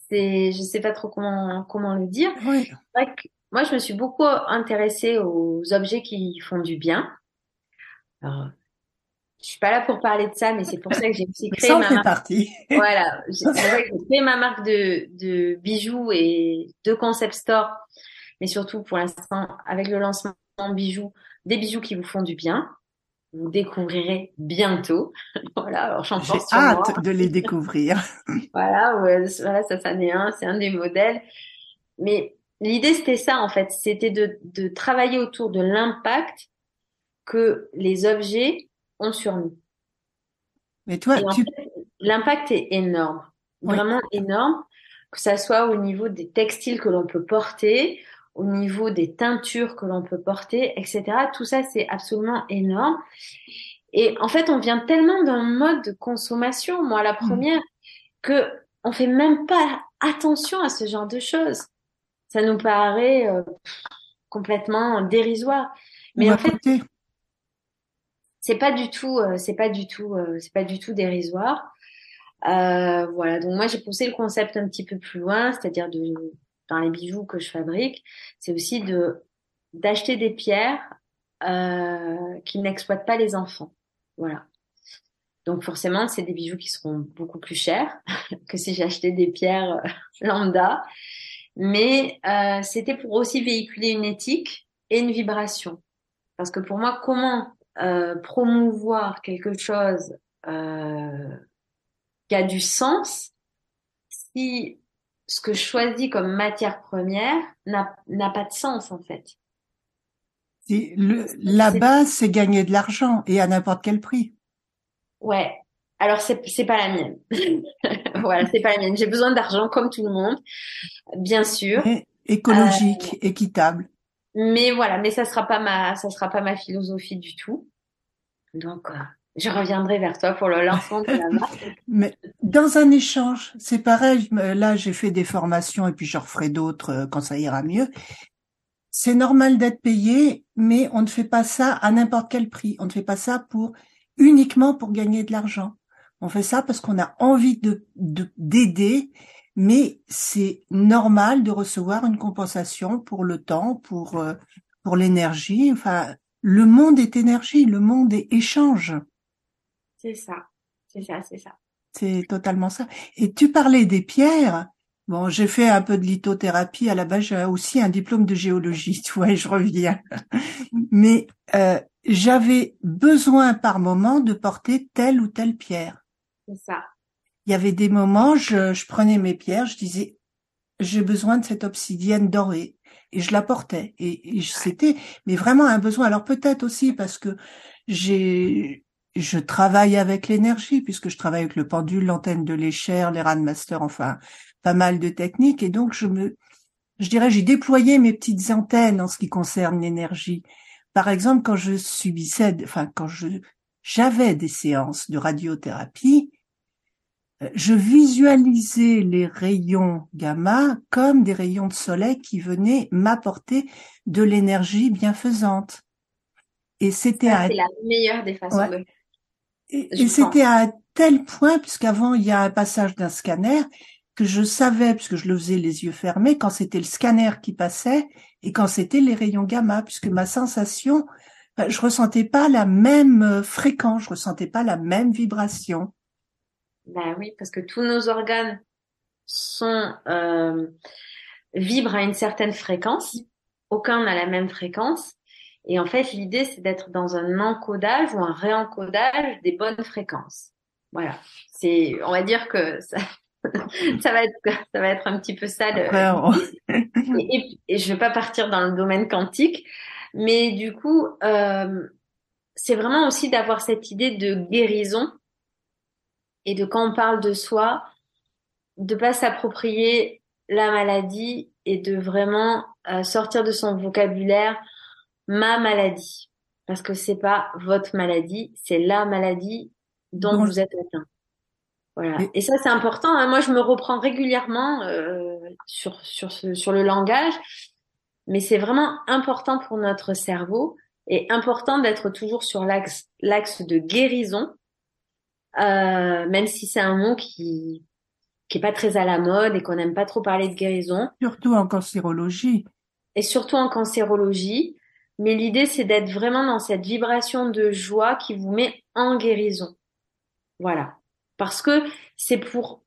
[0.10, 2.32] c'est, je sais pas trop comment comment le dire.
[2.46, 2.72] Oui.
[3.52, 7.10] Moi, je me suis beaucoup intéressée aux objets qui font du bien.
[8.22, 8.50] Alors,
[9.42, 11.50] je suis pas là pour parler de ça, mais c'est pour ça que j'ai aussi
[11.52, 12.04] créé ma marque.
[12.04, 12.50] Partie.
[12.70, 13.46] Voilà, j'ai
[14.06, 17.70] créé ma marque de, de bijoux et de concept store,
[18.42, 20.34] mais surtout pour l'instant avec le lancement
[20.74, 21.14] bijoux,
[21.46, 22.70] des bijoux qui vous font du bien.
[23.34, 25.14] Vous découvrirez bientôt.
[25.56, 27.98] voilà, alors j'en J'ai hâte de les découvrir.
[28.54, 31.22] voilà, voilà, ça, ça est un, c'est un des modèles.
[31.98, 33.72] Mais l'idée, c'était ça, en fait.
[33.72, 36.50] C'était de, de travailler autour de l'impact
[37.26, 39.58] que les objets ont sur nous.
[40.86, 41.46] Mais toi, tu...
[42.00, 43.22] l'impact est énorme.
[43.62, 44.64] Vraiment énorme.
[45.12, 48.02] Que ça soit au niveau des textiles que l'on peut porter,
[48.38, 51.04] au niveau des teintures que l'on peut porter, etc.
[51.34, 52.98] Tout ça, c'est absolument énorme.
[53.94, 57.28] Et en fait, on vient tellement d'un mode de consommation, moi la mm.
[57.28, 57.62] première,
[58.22, 58.44] que
[58.84, 61.64] on fait même pas attention à ce genre de choses.
[62.28, 63.42] Ça nous paraît euh,
[64.30, 65.74] complètement dérisoire.
[66.16, 66.54] Mais en fait,
[68.40, 71.74] c'est pas du tout, euh, c'est pas du tout, euh, c'est pas du tout dérisoire.
[72.44, 73.40] voilà.
[73.40, 76.14] Donc moi, j'ai poussé le concept un petit peu plus loin, c'est-à-dire de
[76.70, 78.04] dans les bijoux que je fabrique,
[78.40, 79.24] c'est aussi de
[79.74, 80.82] d'acheter des pierres
[81.44, 83.74] euh, qui n'exploitent pas les enfants.
[84.18, 84.46] Voilà.
[85.46, 88.00] Donc forcément, c'est des bijoux qui seront beaucoup plus chers
[88.50, 89.90] que si j'achetais des pierres euh,
[90.22, 90.84] lambda.
[91.56, 95.82] Mais euh, c'était pour aussi véhiculer une éthique et une vibration.
[96.38, 101.38] Parce que pour moi, comment euh, promouvoir quelque chose euh,
[102.28, 103.32] qui a du sens
[104.10, 104.80] si
[105.28, 109.38] ce que je choisis comme matière première n'a pas de sens en fait.
[110.70, 114.34] Le, la base, c'est gagner de l'argent et à n'importe quel prix.
[115.22, 115.54] Ouais.
[116.00, 117.18] Alors c'est c'est pas la mienne.
[118.22, 118.98] voilà, c'est pas la mienne.
[118.98, 120.38] J'ai besoin d'argent comme tout le monde,
[121.18, 121.84] bien sûr.
[122.26, 123.90] écologique, euh, équitable.
[124.36, 127.68] Mais voilà, mais ça sera pas ma ça sera pas ma philosophie du tout.
[128.54, 129.00] Donc euh,
[129.38, 131.78] je reviendrai vers toi pour le lancement de la marque.
[131.88, 134.28] Mais dans un échange, c'est pareil.
[134.32, 137.90] Là, j'ai fait des formations et puis je referai d'autres euh, quand ça ira mieux.
[138.90, 142.76] C'est normal d'être payé, mais on ne fait pas ça à n'importe quel prix.
[142.80, 143.74] On ne fait pas ça pour
[144.18, 145.74] uniquement pour gagner de l'argent.
[146.20, 147.86] On fait ça parce qu'on a envie de
[148.38, 149.12] d'aider,
[149.56, 154.34] mais c'est normal de recevoir une compensation pour le temps, pour euh,
[154.82, 155.72] pour l'énergie.
[155.72, 158.96] Enfin, le monde est énergie, le monde est échange.
[159.98, 160.48] C'est ça,
[160.88, 161.58] c'est ça, c'est ça.
[161.94, 162.88] C'est totalement ça.
[163.16, 164.68] Et tu parlais des pierres.
[165.08, 166.90] Bon, j'ai fait un peu de lithothérapie.
[166.90, 169.02] À la base, j'ai aussi un diplôme de géologie.
[169.06, 170.00] Tu vois, je reviens.
[170.92, 176.06] Mais euh, j'avais besoin par moment de porter telle ou telle pierre.
[176.48, 176.84] C'est ça.
[177.46, 180.18] Il y avait des moments, je, je prenais mes pierres, je disais,
[180.80, 182.76] j'ai besoin de cette obsidienne dorée
[183.12, 187.18] et je la portais et, et c'était mais vraiment un besoin alors peut-être aussi parce
[187.18, 187.38] que
[187.88, 188.86] j'ai
[189.22, 193.82] je travaille avec l'énergie puisque je travaille avec le pendule, l'antenne de l'échelle, les Radmaster,
[193.82, 194.20] enfin
[194.62, 196.38] pas mal de techniques et donc je me
[197.00, 200.44] je dirais j'ai déployé mes petites antennes en ce qui concerne l'énergie.
[200.94, 203.28] Par exemple, quand je subissais enfin quand je
[203.84, 206.32] j'avais des séances de radiothérapie,
[207.54, 213.70] je visualisais les rayons gamma comme des rayons de soleil qui venaient m'apporter
[214.06, 215.84] de l'énergie bienfaisante.
[216.80, 217.48] Et c'était la
[217.84, 218.86] meilleure des façons de
[219.70, 223.62] et, c'était à tel point, puisqu'avant il y a un passage d'un scanner,
[224.16, 227.54] que je savais, puisque je le faisais les yeux fermés, quand c'était le scanner qui
[227.54, 228.08] passait
[228.42, 231.06] et quand c'était les rayons gamma, puisque ma sensation,
[231.56, 235.94] ben, je ressentais pas la même euh, fréquence, je ressentais pas la même vibration.
[236.88, 238.62] Ben oui, parce que tous nos organes
[239.26, 240.68] sont euh,
[241.54, 243.18] vibrent à une certaine fréquence.
[243.70, 245.17] Aucun n'a la même fréquence.
[245.68, 250.52] Et en fait, l'idée, c'est d'être dans un encodage ou un réencodage des bonnes fréquences.
[250.94, 251.20] Voilà.
[251.52, 252.98] C'est, on va dire que ça,
[254.02, 254.40] ça va être,
[254.74, 255.70] ça va être un petit peu ça.
[255.78, 259.68] et, et, je vais pas partir dans le domaine quantique,
[260.14, 261.88] mais du coup, euh,
[262.56, 265.12] c'est vraiment aussi d'avoir cette idée de guérison
[266.46, 267.84] et de quand on parle de soi,
[268.78, 274.58] de pas s'approprier la maladie et de vraiment euh, sortir de son vocabulaire
[275.28, 276.30] ma maladie.
[276.66, 279.72] Parce que c'est pas votre maladie, c'est la maladie
[280.12, 281.06] dont vous êtes atteint.
[281.96, 282.18] Voilà.
[282.34, 283.10] Et ça, c'est important.
[283.18, 283.28] Hein.
[283.28, 287.34] Moi, je me reprends régulièrement euh, sur sur ce, sur le langage,
[288.28, 293.80] mais c'est vraiment important pour notre cerveau et important d'être toujours sur l'axe l'axe de
[293.80, 294.54] guérison,
[295.60, 297.84] euh, même si c'est un mot qui
[298.50, 301.10] qui est pas très à la mode et qu'on n'aime pas trop parler de guérison.
[301.22, 302.66] Surtout en cancérologie.
[303.16, 304.78] Et surtout en cancérologie.
[305.20, 309.76] Mais l'idée, c'est d'être vraiment dans cette vibration de joie qui vous met en guérison.
[310.60, 310.96] Voilà.
[311.38, 311.84] Parce que
[312.16, 312.84] c'est pour,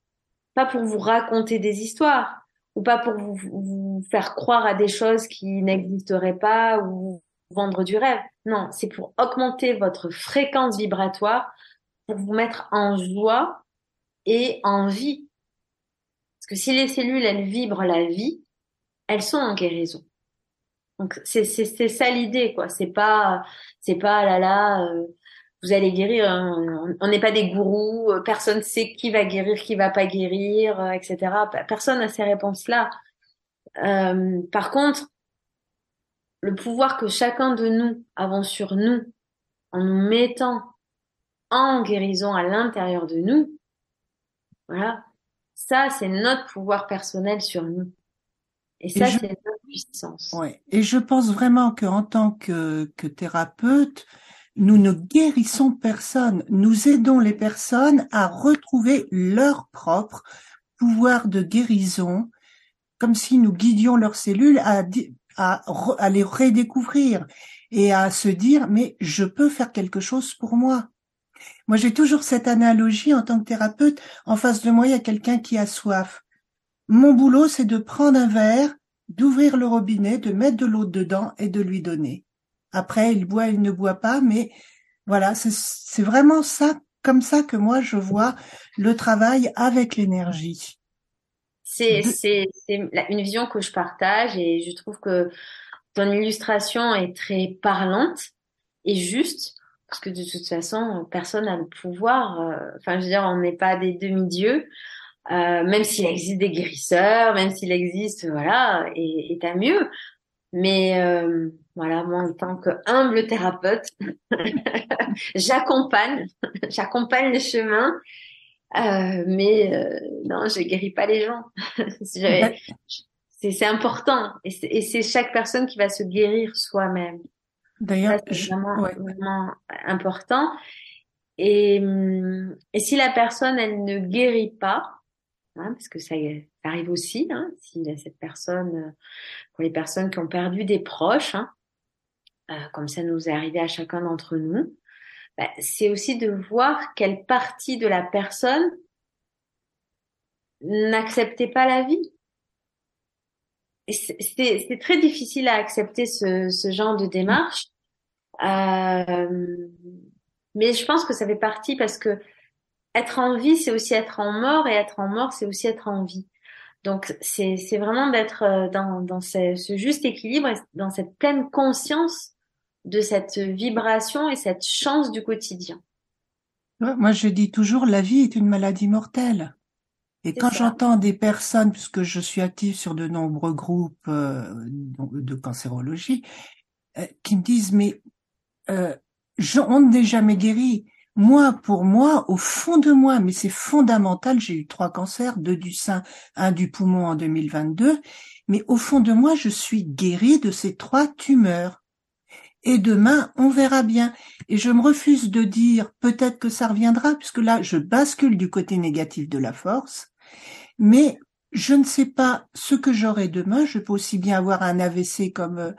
[0.54, 2.42] pas pour vous raconter des histoires,
[2.76, 7.20] ou pas pour vous, vous faire croire à des choses qui n'existeraient pas, ou
[7.50, 8.20] vendre du rêve.
[8.44, 11.52] Non, c'est pour augmenter votre fréquence vibratoire,
[12.06, 13.64] pour vous mettre en joie
[14.26, 15.28] et en vie.
[16.38, 18.44] Parce que si les cellules, elles vibrent la vie,
[19.06, 20.04] elles sont en guérison.
[21.00, 22.68] Donc c'est c'est c'est ça l'idée quoi.
[22.68, 23.42] C'est pas
[23.80, 25.06] c'est pas ah là là euh,
[25.62, 26.30] vous allez guérir.
[26.30, 26.94] Hein.
[27.00, 28.12] On n'est pas des gourous.
[28.12, 31.18] Euh, personne sait qui va guérir, qui va pas guérir, euh, etc.
[31.66, 32.90] Personne n'a ces réponses là.
[33.82, 35.06] Euh, par contre,
[36.42, 39.02] le pouvoir que chacun de nous avons sur nous,
[39.72, 40.62] en nous mettant
[41.50, 43.58] en guérison à l'intérieur de nous,
[44.68, 45.04] voilà,
[45.54, 47.90] ça c'est notre pouvoir personnel sur nous.
[48.80, 49.38] Et ça, c'est
[50.32, 50.62] Ouais.
[50.70, 54.06] Et je pense vraiment qu'en tant que, que thérapeute,
[54.56, 56.44] nous ne guérissons personne.
[56.48, 60.22] Nous aidons les personnes à retrouver leur propre
[60.76, 62.30] pouvoir de guérison,
[62.98, 64.82] comme si nous guidions leurs cellules à,
[65.36, 65.62] à,
[65.98, 67.26] à les redécouvrir
[67.70, 70.88] et à se dire, mais je peux faire quelque chose pour moi.
[71.68, 74.00] Moi, j'ai toujours cette analogie en tant que thérapeute.
[74.26, 76.22] En face de moi, il y a quelqu'un qui a soif.
[76.88, 78.74] Mon boulot, c'est de prendre un verre,
[79.10, 82.24] d'ouvrir le robinet, de mettre de l'eau dedans et de lui donner.
[82.72, 84.50] Après, il boit, il ne boit pas, mais
[85.06, 88.36] voilà, c'est vraiment ça, comme ça que moi je vois
[88.78, 90.78] le travail avec l'énergie.
[91.64, 92.02] C'est
[92.68, 95.30] une vision que je partage et je trouve que
[95.94, 98.20] ton illustration est très parlante
[98.84, 99.54] et juste
[99.88, 102.40] parce que de toute façon personne n'a le pouvoir.
[102.40, 104.68] Euh, enfin, je veux dire, on n'est pas des demi-dieux.
[105.30, 109.88] Euh, même s'il existe des guérisseurs, même s'il existe, voilà, et, et t'as mieux.
[110.52, 113.86] Mais euh, voilà, moi en tant que humble thérapeute,
[115.34, 116.26] j'accompagne,
[116.68, 117.94] j'accompagne les chemins,
[118.76, 121.44] euh, mais euh, non, je guéris pas les gens.
[122.02, 127.20] c'est important, et c'est chaque personne qui va se guérir soi-même.
[127.80, 129.52] D'ailleurs, c'est vraiment, vraiment
[129.86, 130.50] important.
[131.38, 134.99] Et, hum, et si la personne elle ne guérit pas,
[135.60, 136.14] hein, parce que ça,
[136.64, 138.90] arrive aussi, hein, si cette personne, euh,
[139.52, 141.50] pour les personnes qui ont perdu des proches, hein,
[142.50, 144.76] euh, comme ça nous est arrivé à chacun d'entre nous,
[145.38, 148.70] bah, c'est aussi de voir quelle partie de la personne
[150.60, 152.12] n'acceptait pas la vie.
[153.88, 157.66] C'est très difficile à accepter ce, ce genre de démarche,
[158.44, 159.68] euh,
[160.54, 162.20] mais je pense que ça fait partie parce que
[162.94, 165.88] être en vie, c'est aussi être en mort, et être en mort, c'est aussi être
[165.88, 166.26] en vie.
[166.82, 172.32] Donc c'est vraiment d'être euh, dans dans ce, ce, juste équilibre, dans cette pleine conscience
[172.84, 175.80] de cette vibration et cette chance du quotidien.
[176.80, 179.54] Moi, je dis toujours, la vie est une maladie mortelle.
[180.24, 185.34] Et quand j'entends des personnes, puisque je suis active sur de nombreux groupes euh, de
[185.34, 186.22] cancérologie,
[186.98, 188.02] euh, qui me disent, mais
[188.68, 188.94] euh,
[189.38, 194.40] je, on n'est jamais guéri moi, pour moi, au fond de moi, mais c'est fondamental,
[194.40, 196.02] j'ai eu trois cancers, deux du sein,
[196.36, 198.00] un du poumon en 2022,
[198.48, 201.82] mais au fond de moi, je suis guérie de ces trois tumeurs.
[202.62, 204.12] Et demain, on verra bien.
[204.48, 208.50] Et je me refuse de dire peut-être que ça reviendra, puisque là, je bascule du
[208.50, 210.12] côté négatif de la force,
[210.78, 211.18] mais
[211.52, 213.66] je ne sais pas ce que j'aurai demain.
[213.66, 215.72] Je peux aussi bien avoir un AVC comme euh,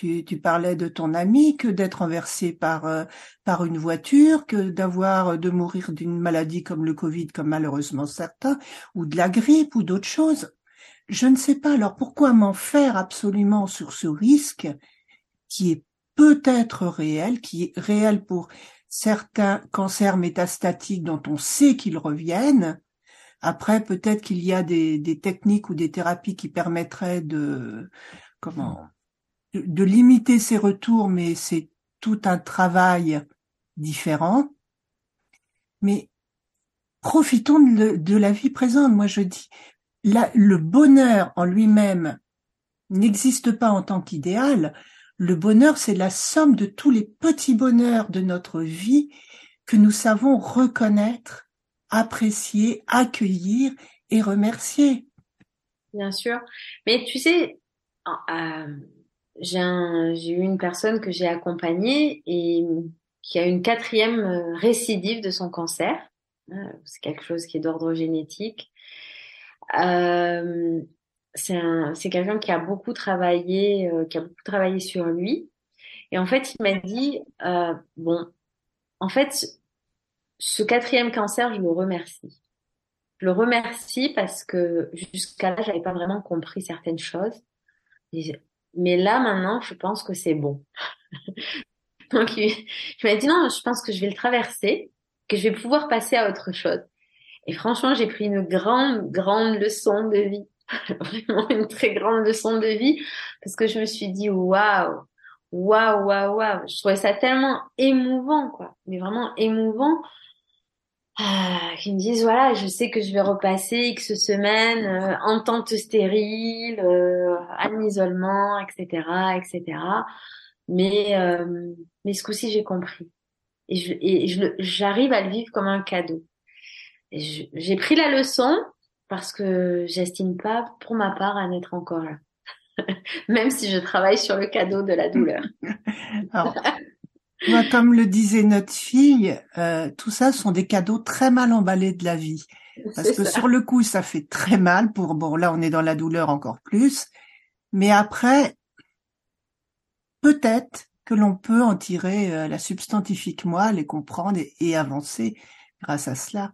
[0.00, 3.04] tu, tu, parlais de ton ami, que d'être renversé par euh,
[3.44, 8.06] par une voiture, que d'avoir euh, de mourir d'une maladie comme le Covid, comme malheureusement
[8.06, 8.58] certains,
[8.94, 10.54] ou de la grippe ou d'autres choses.
[11.10, 11.74] Je ne sais pas.
[11.74, 14.68] Alors pourquoi m'en faire absolument sur ce risque
[15.48, 15.84] qui est
[16.14, 18.48] peut-être réel, qui est réel pour
[18.88, 22.80] certains cancers métastatiques dont on sait qu'ils reviennent.
[23.42, 27.90] Après, peut-être qu'il y a des, des techniques ou des thérapies qui permettraient de
[28.40, 28.88] comment
[29.54, 31.70] de, limiter ses retours, mais c'est
[32.00, 33.22] tout un travail
[33.76, 34.48] différent.
[35.82, 36.08] Mais
[37.00, 38.92] profitons de, la vie présente.
[38.92, 39.48] Moi, je dis,
[40.04, 42.18] le bonheur en lui-même
[42.90, 44.74] n'existe pas en tant qu'idéal.
[45.16, 49.10] Le bonheur, c'est la somme de tous les petits bonheurs de notre vie
[49.66, 51.50] que nous savons reconnaître,
[51.90, 53.72] apprécier, accueillir
[54.10, 55.06] et remercier.
[55.92, 56.40] Bien sûr.
[56.86, 57.60] Mais tu sais,
[58.30, 58.76] euh,
[59.40, 62.64] j'ai eu une personne que j'ai accompagnée et
[63.22, 65.96] qui a une quatrième euh, récidive de son cancer.
[66.52, 68.70] Euh, c'est quelque chose qui est d'ordre génétique.
[69.78, 70.82] Euh,
[71.34, 75.50] c'est quelqu'un qui a beaucoup travaillé, euh, qui a beaucoup travaillé sur lui.
[76.10, 78.26] Et en fait, il m'a dit, euh, bon,
[78.98, 79.46] en fait,
[80.38, 82.42] ce quatrième cancer, je le remercie.
[83.18, 87.42] Je le remercie parce que jusqu'à là, j'avais pas vraiment compris certaines choses.
[88.74, 90.64] Mais là, maintenant, je pense que c'est bon.
[92.10, 92.52] Donc, il,
[93.04, 94.90] m'a dit non, je pense que je vais le traverser,
[95.28, 96.80] que je vais pouvoir passer à autre chose.
[97.46, 100.46] Et franchement, j'ai pris une grande, grande leçon de vie.
[101.00, 103.02] Vraiment une très grande leçon de vie
[103.42, 105.02] parce que je me suis dit waouh,
[105.52, 106.68] waouh, waouh, waouh.
[106.68, 108.76] Je trouvais ça tellement émouvant, quoi.
[108.86, 110.02] Mais vraiment émouvant.
[111.22, 115.40] Ah, qu'ils me disent voilà, je sais que je vais repasser X semaines euh, en
[115.40, 119.02] tente stérile, euh, en isolement, etc.,
[119.36, 119.78] etc.
[120.68, 123.10] Mais euh, mais ce coup-ci j'ai compris
[123.68, 126.24] et je et j'arrive à le vivre comme un cadeau.
[127.12, 128.56] J'ai pris la leçon
[129.08, 132.16] parce que j'estime pas pour ma part à n'être encore là.
[133.28, 135.42] même si je travaille sur le cadeau de la douleur.
[137.70, 142.04] comme le disait notre fille, euh, tout ça sont des cadeaux très mal emballés de
[142.04, 142.44] la vie.
[142.94, 145.82] Parce que sur le coup, ça fait très mal pour, bon, là, on est dans
[145.82, 147.06] la douleur encore plus.
[147.72, 148.56] Mais après,
[150.20, 155.36] peut-être que l'on peut en tirer euh, la substantifique moelle et comprendre et avancer
[155.82, 156.52] grâce à cela.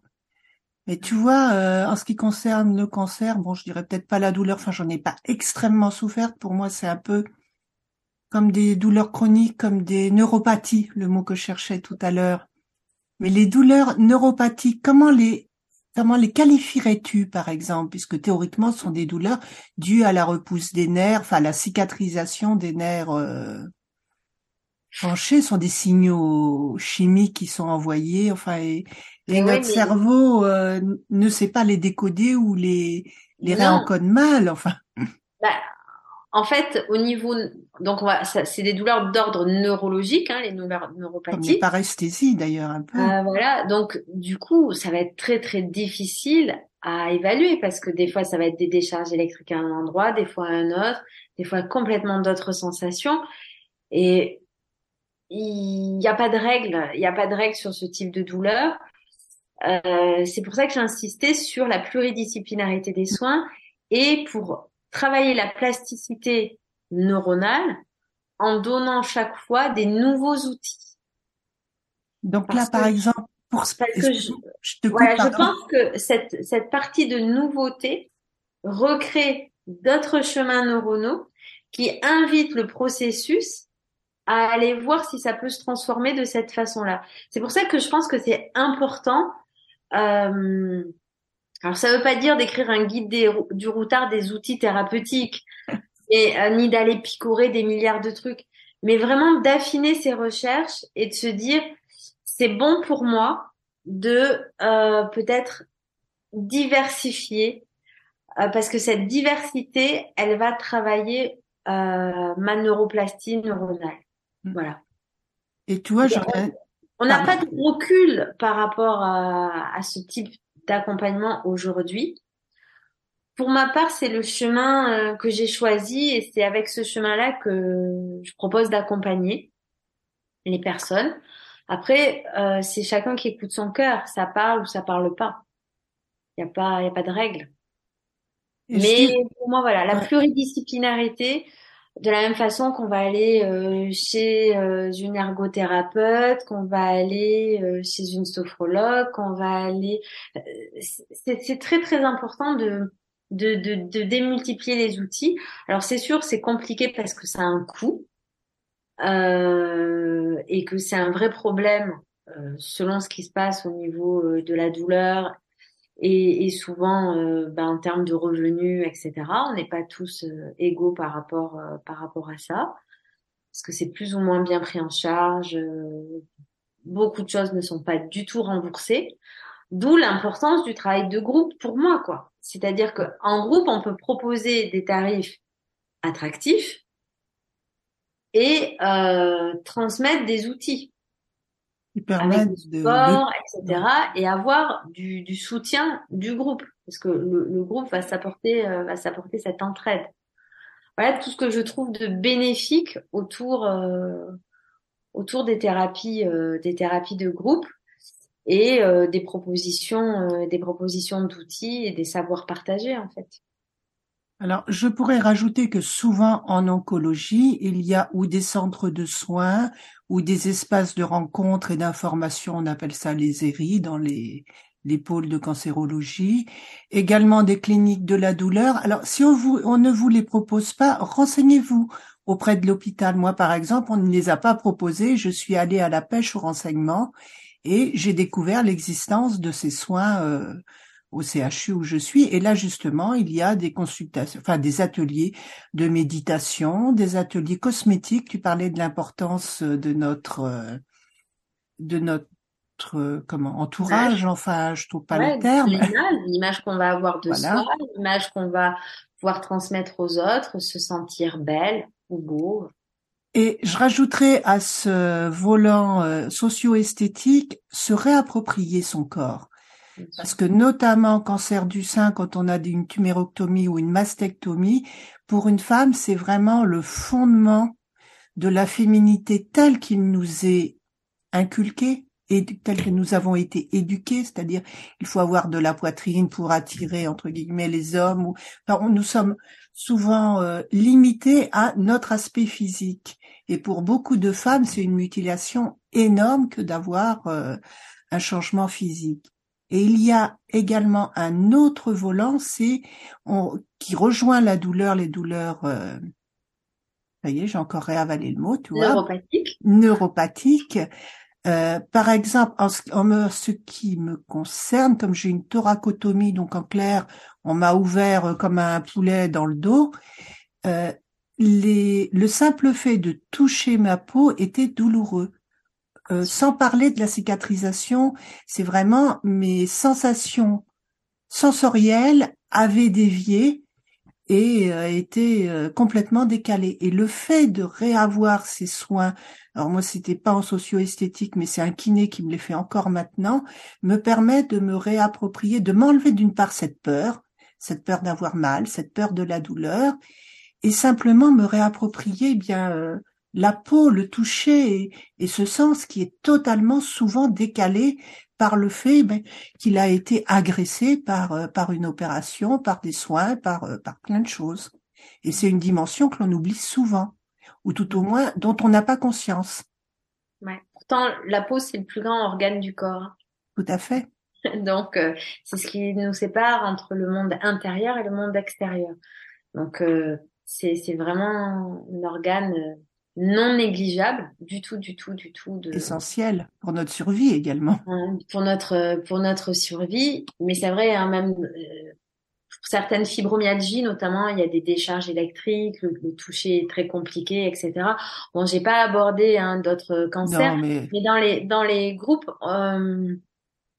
[0.86, 4.20] Mais tu vois, euh, en ce qui concerne le cancer, bon, je dirais peut-être pas
[4.20, 6.34] la douleur, enfin, j'en ai pas extrêmement souffert.
[6.36, 7.24] Pour moi, c'est un peu
[8.36, 12.48] comme des douleurs chroniques, comme des neuropathies, le mot que je cherchais tout à l'heure.
[13.18, 15.48] Mais les douleurs neuropathiques, comment les
[15.94, 19.40] comment les qualifierais-tu, par exemple, puisque théoriquement, ce sont des douleurs
[19.78, 23.62] dues à la repousse des nerfs, enfin, à la cicatrisation des nerfs euh,
[25.00, 28.84] penchés, sont des signaux chimiques qui sont envoyés, enfin, et,
[29.28, 34.74] et notre cerveau euh, ne sait pas les décoder ou les les réencode mal, enfin.
[35.40, 35.48] Bah,
[36.36, 37.34] en fait, au niveau
[37.80, 41.40] donc on va c'est des douleurs d'ordre neurologique, hein, les douleurs neuropathiques.
[41.40, 42.98] Comme les paresthésies d'ailleurs un peu.
[42.98, 47.90] Euh, voilà, donc du coup, ça va être très très difficile à évaluer parce que
[47.90, 50.70] des fois ça va être des décharges électriques à un endroit, des fois à un
[50.72, 51.02] autre,
[51.38, 53.18] des fois complètement d'autres sensations
[53.90, 54.42] et
[55.30, 58.10] il n'y a pas de règle, il n'y a pas de règle sur ce type
[58.12, 58.76] de douleur.
[59.66, 63.48] Euh, c'est pour ça que j'ai insisté sur la pluridisciplinarité des soins
[63.90, 66.58] et pour travailler la plasticité
[66.90, 67.76] neuronale
[68.38, 70.96] en donnant chaque fois des nouveaux outils.
[72.22, 74.32] Donc là, par exemple, pour parce que je,
[74.82, 78.10] te je pense que cette, cette partie de nouveauté
[78.64, 81.28] recrée d'autres chemins neuronaux
[81.72, 83.66] qui invitent le processus
[84.26, 87.02] à aller voir si ça peut se transformer de cette façon-là.
[87.30, 89.30] C'est pour ça que je pense que c'est important
[89.94, 90.82] euh,
[91.66, 93.08] alors ça veut pas dire d'écrire un guide
[93.50, 95.44] du routard des outils thérapeutiques
[96.10, 98.44] et euh, ni d'aller picorer des milliards de trucs,
[98.82, 101.62] mais vraiment d'affiner ses recherches et de se dire
[102.24, 103.50] c'est bon pour moi
[103.84, 105.64] de euh, peut-être
[106.32, 107.64] diversifier
[108.36, 113.98] parce que cette diversité elle va travailler ma neuroplastie neuronale.
[114.44, 114.52] Mmh.
[114.52, 114.78] Voilà.
[115.66, 116.52] Et tu vois, j'aurais
[116.98, 120.32] on n'a pas de recul par rapport à, ce type
[120.66, 122.20] d'accompagnement aujourd'hui.
[123.36, 127.32] Pour ma part, c'est le chemin euh, que j'ai choisi et c'est avec ce chemin-là
[127.32, 129.52] que je propose d'accompagner
[130.46, 131.14] les personnes.
[131.68, 135.42] Après, euh, c'est chacun qui écoute son cœur, ça parle ou ça parle pas.
[136.36, 137.50] Il n'y a pas, il a pas de règle.
[138.68, 141.46] Mais pour moi, voilà, la pluridisciplinarité,
[142.00, 147.60] de la même façon qu'on va aller euh, chez euh, une ergothérapeute, qu'on va aller
[147.62, 150.00] euh, chez une sophrologue, qu'on va aller.
[151.12, 152.92] C'est très très important de,
[153.30, 155.38] de, de, de démultiplier les outils.
[155.68, 158.06] Alors c'est sûr, c'est compliqué parce que ça a un coût
[160.48, 161.98] et que c'est un vrai problème
[162.58, 165.34] selon ce qui se passe au niveau de la douleur
[165.98, 169.12] et, et souvent euh, ben, en termes de revenus, etc.
[169.48, 172.74] On n'est pas tous euh, égaux par rapport euh, par rapport à ça,
[173.52, 175.56] parce que c'est plus ou moins bien pris en charge.
[176.84, 179.18] beaucoup de choses ne sont pas du tout remboursées,
[179.70, 182.32] d'où l'importance du travail de groupe pour moi, quoi.
[182.40, 185.38] C'est-à-dire qu'en groupe, on peut proposer des tarifs
[186.02, 186.84] attractifs
[188.34, 188.76] et
[189.64, 190.92] transmettre des outils
[192.08, 193.80] avec du sport, etc.
[194.14, 198.84] et avoir du, du, soutien du groupe parce que le, le groupe va s'apporter euh,
[198.84, 200.04] va s'apporter cette entraide.
[200.96, 204.30] Voilà tout ce que je trouve de bénéfique autour euh,
[205.12, 207.66] autour des thérapies euh, des thérapies de groupe
[208.48, 208.80] et
[209.10, 213.26] des propositions des propositions d'outils et des savoirs partagés en fait.
[214.38, 219.06] Alors, je pourrais rajouter que souvent en oncologie, il y a ou des centres de
[219.06, 219.70] soins
[220.10, 224.44] ou des espaces de rencontre et d'information, on appelle ça les ERI dans les,
[224.84, 226.46] des pôles de cancérologie,
[226.90, 228.76] également des cliniques de la douleur.
[228.84, 231.88] Alors, si on, vous, on ne vous les propose pas, renseignez-vous
[232.26, 233.16] auprès de l'hôpital.
[233.16, 235.16] Moi, par exemple, on ne les a pas proposés.
[235.16, 237.12] Je suis allée à la pêche au renseignement
[237.64, 240.54] et j'ai découvert l'existence de ces soins euh,
[241.16, 242.24] au CHU où je suis.
[242.24, 245.34] Et là, justement, il y a des consultations, enfin des ateliers
[245.74, 248.28] de méditation, des ateliers cosmétiques.
[248.28, 250.76] Tu parlais de l'importance de notre euh,
[251.78, 252.26] de notre
[253.26, 255.70] comment entourage, enfin, je trouve pas le terme.
[256.26, 257.64] L'image, qu'on va avoir de soi,
[257.94, 258.76] l'image qu'on va
[259.18, 262.68] pouvoir transmettre aux autres, se sentir belle ou beau.
[263.32, 269.48] Et je rajouterais à ce volant euh, socio-esthétique se réapproprier son corps.
[270.16, 274.86] Parce que notamment cancer du sein, quand on a une tuméroctomie ou une mastectomie,
[275.26, 277.76] pour une femme, c'est vraiment le fondement
[278.36, 280.76] de la féminité telle qu'il nous est
[281.32, 284.62] inculqué et tel que nous avons été éduqués, c'est-à-dire
[285.00, 288.26] il faut avoir de la poitrine pour attirer entre guillemets les hommes.
[288.26, 288.34] Ou,
[288.88, 289.36] nous sommes
[289.72, 293.18] souvent euh, limités à notre aspect physique.
[293.48, 297.56] Et pour beaucoup de femmes, c'est une mutilation énorme que d'avoir euh,
[298.10, 299.26] un changement physique.
[299.70, 302.82] Et il y a également un autre volant, c'est
[303.78, 305.64] qui rejoint la douleur, les douleurs.
[305.64, 305.98] Euh,
[307.24, 308.88] ça y est, j'ai encore réavalé le mot, tu vois.
[308.88, 309.58] Neuropathique.
[309.64, 310.78] Neuropathique.
[311.46, 317.06] Euh, par exemple, en ce, qui me concerne, comme j'ai une thoracotomie, donc en clair,
[317.44, 319.92] on m'a ouvert euh, comme un poulet dans le dos,
[320.66, 320.92] euh,
[321.38, 325.32] les, le simple fait de toucher ma peau était douloureux.
[326.24, 328.14] Sans parler de la cicatrisation,
[328.46, 330.64] c'est vraiment mes sensations
[331.28, 333.64] sensorielles avaient dévié
[334.28, 336.78] et a été complètement décalé.
[336.80, 339.14] Et le fait de réavoir ces soins
[339.56, 342.90] alors moi c'était pas en socio-esthétique, mais c'est un kiné qui me les fait encore
[342.90, 343.42] maintenant,
[343.82, 347.22] me permet de me réapproprier, de m'enlever d'une part cette peur,
[347.58, 349.94] cette peur d'avoir mal, cette peur de la douleur,
[350.62, 352.98] et simplement me réapproprier eh bien euh,
[353.36, 357.98] la peau, le toucher et, ce sens qui est totalement souvent décalé
[358.38, 359.22] par le fait ben,
[359.58, 364.00] qu'il a été agressé par euh, par une opération, par des soins, par euh, par
[364.00, 364.72] plein de choses.
[365.22, 367.14] Et c'est une dimension que l'on oublie souvent
[367.64, 369.64] ou tout au moins dont on n'a pas conscience.
[370.40, 370.60] Ouais.
[370.74, 373.16] Pourtant, la peau, c'est le plus grand organe du corps.
[373.56, 374.06] Tout à fait.
[374.56, 375.14] Donc, euh,
[375.44, 378.94] c'est ce qui nous sépare entre le monde intérieur et le monde extérieur.
[379.54, 382.54] Donc, euh, c'est vraiment un organe
[383.16, 385.58] non négligeable du tout, du tout, du tout.
[385.58, 385.72] De...
[385.72, 387.80] Essentiel pour notre survie également.
[387.86, 391.34] Hein, pour notre pour notre survie, mais c'est vrai, hein, même
[392.62, 397.72] certaines fibromyalgies, notamment, il y a des décharges électriques, le, toucher est très compliqué, etc.
[398.34, 400.88] Bon, j'ai pas abordé hein, d'autres cancers, mais...
[401.04, 403.14] dans les dans les groupes, euh,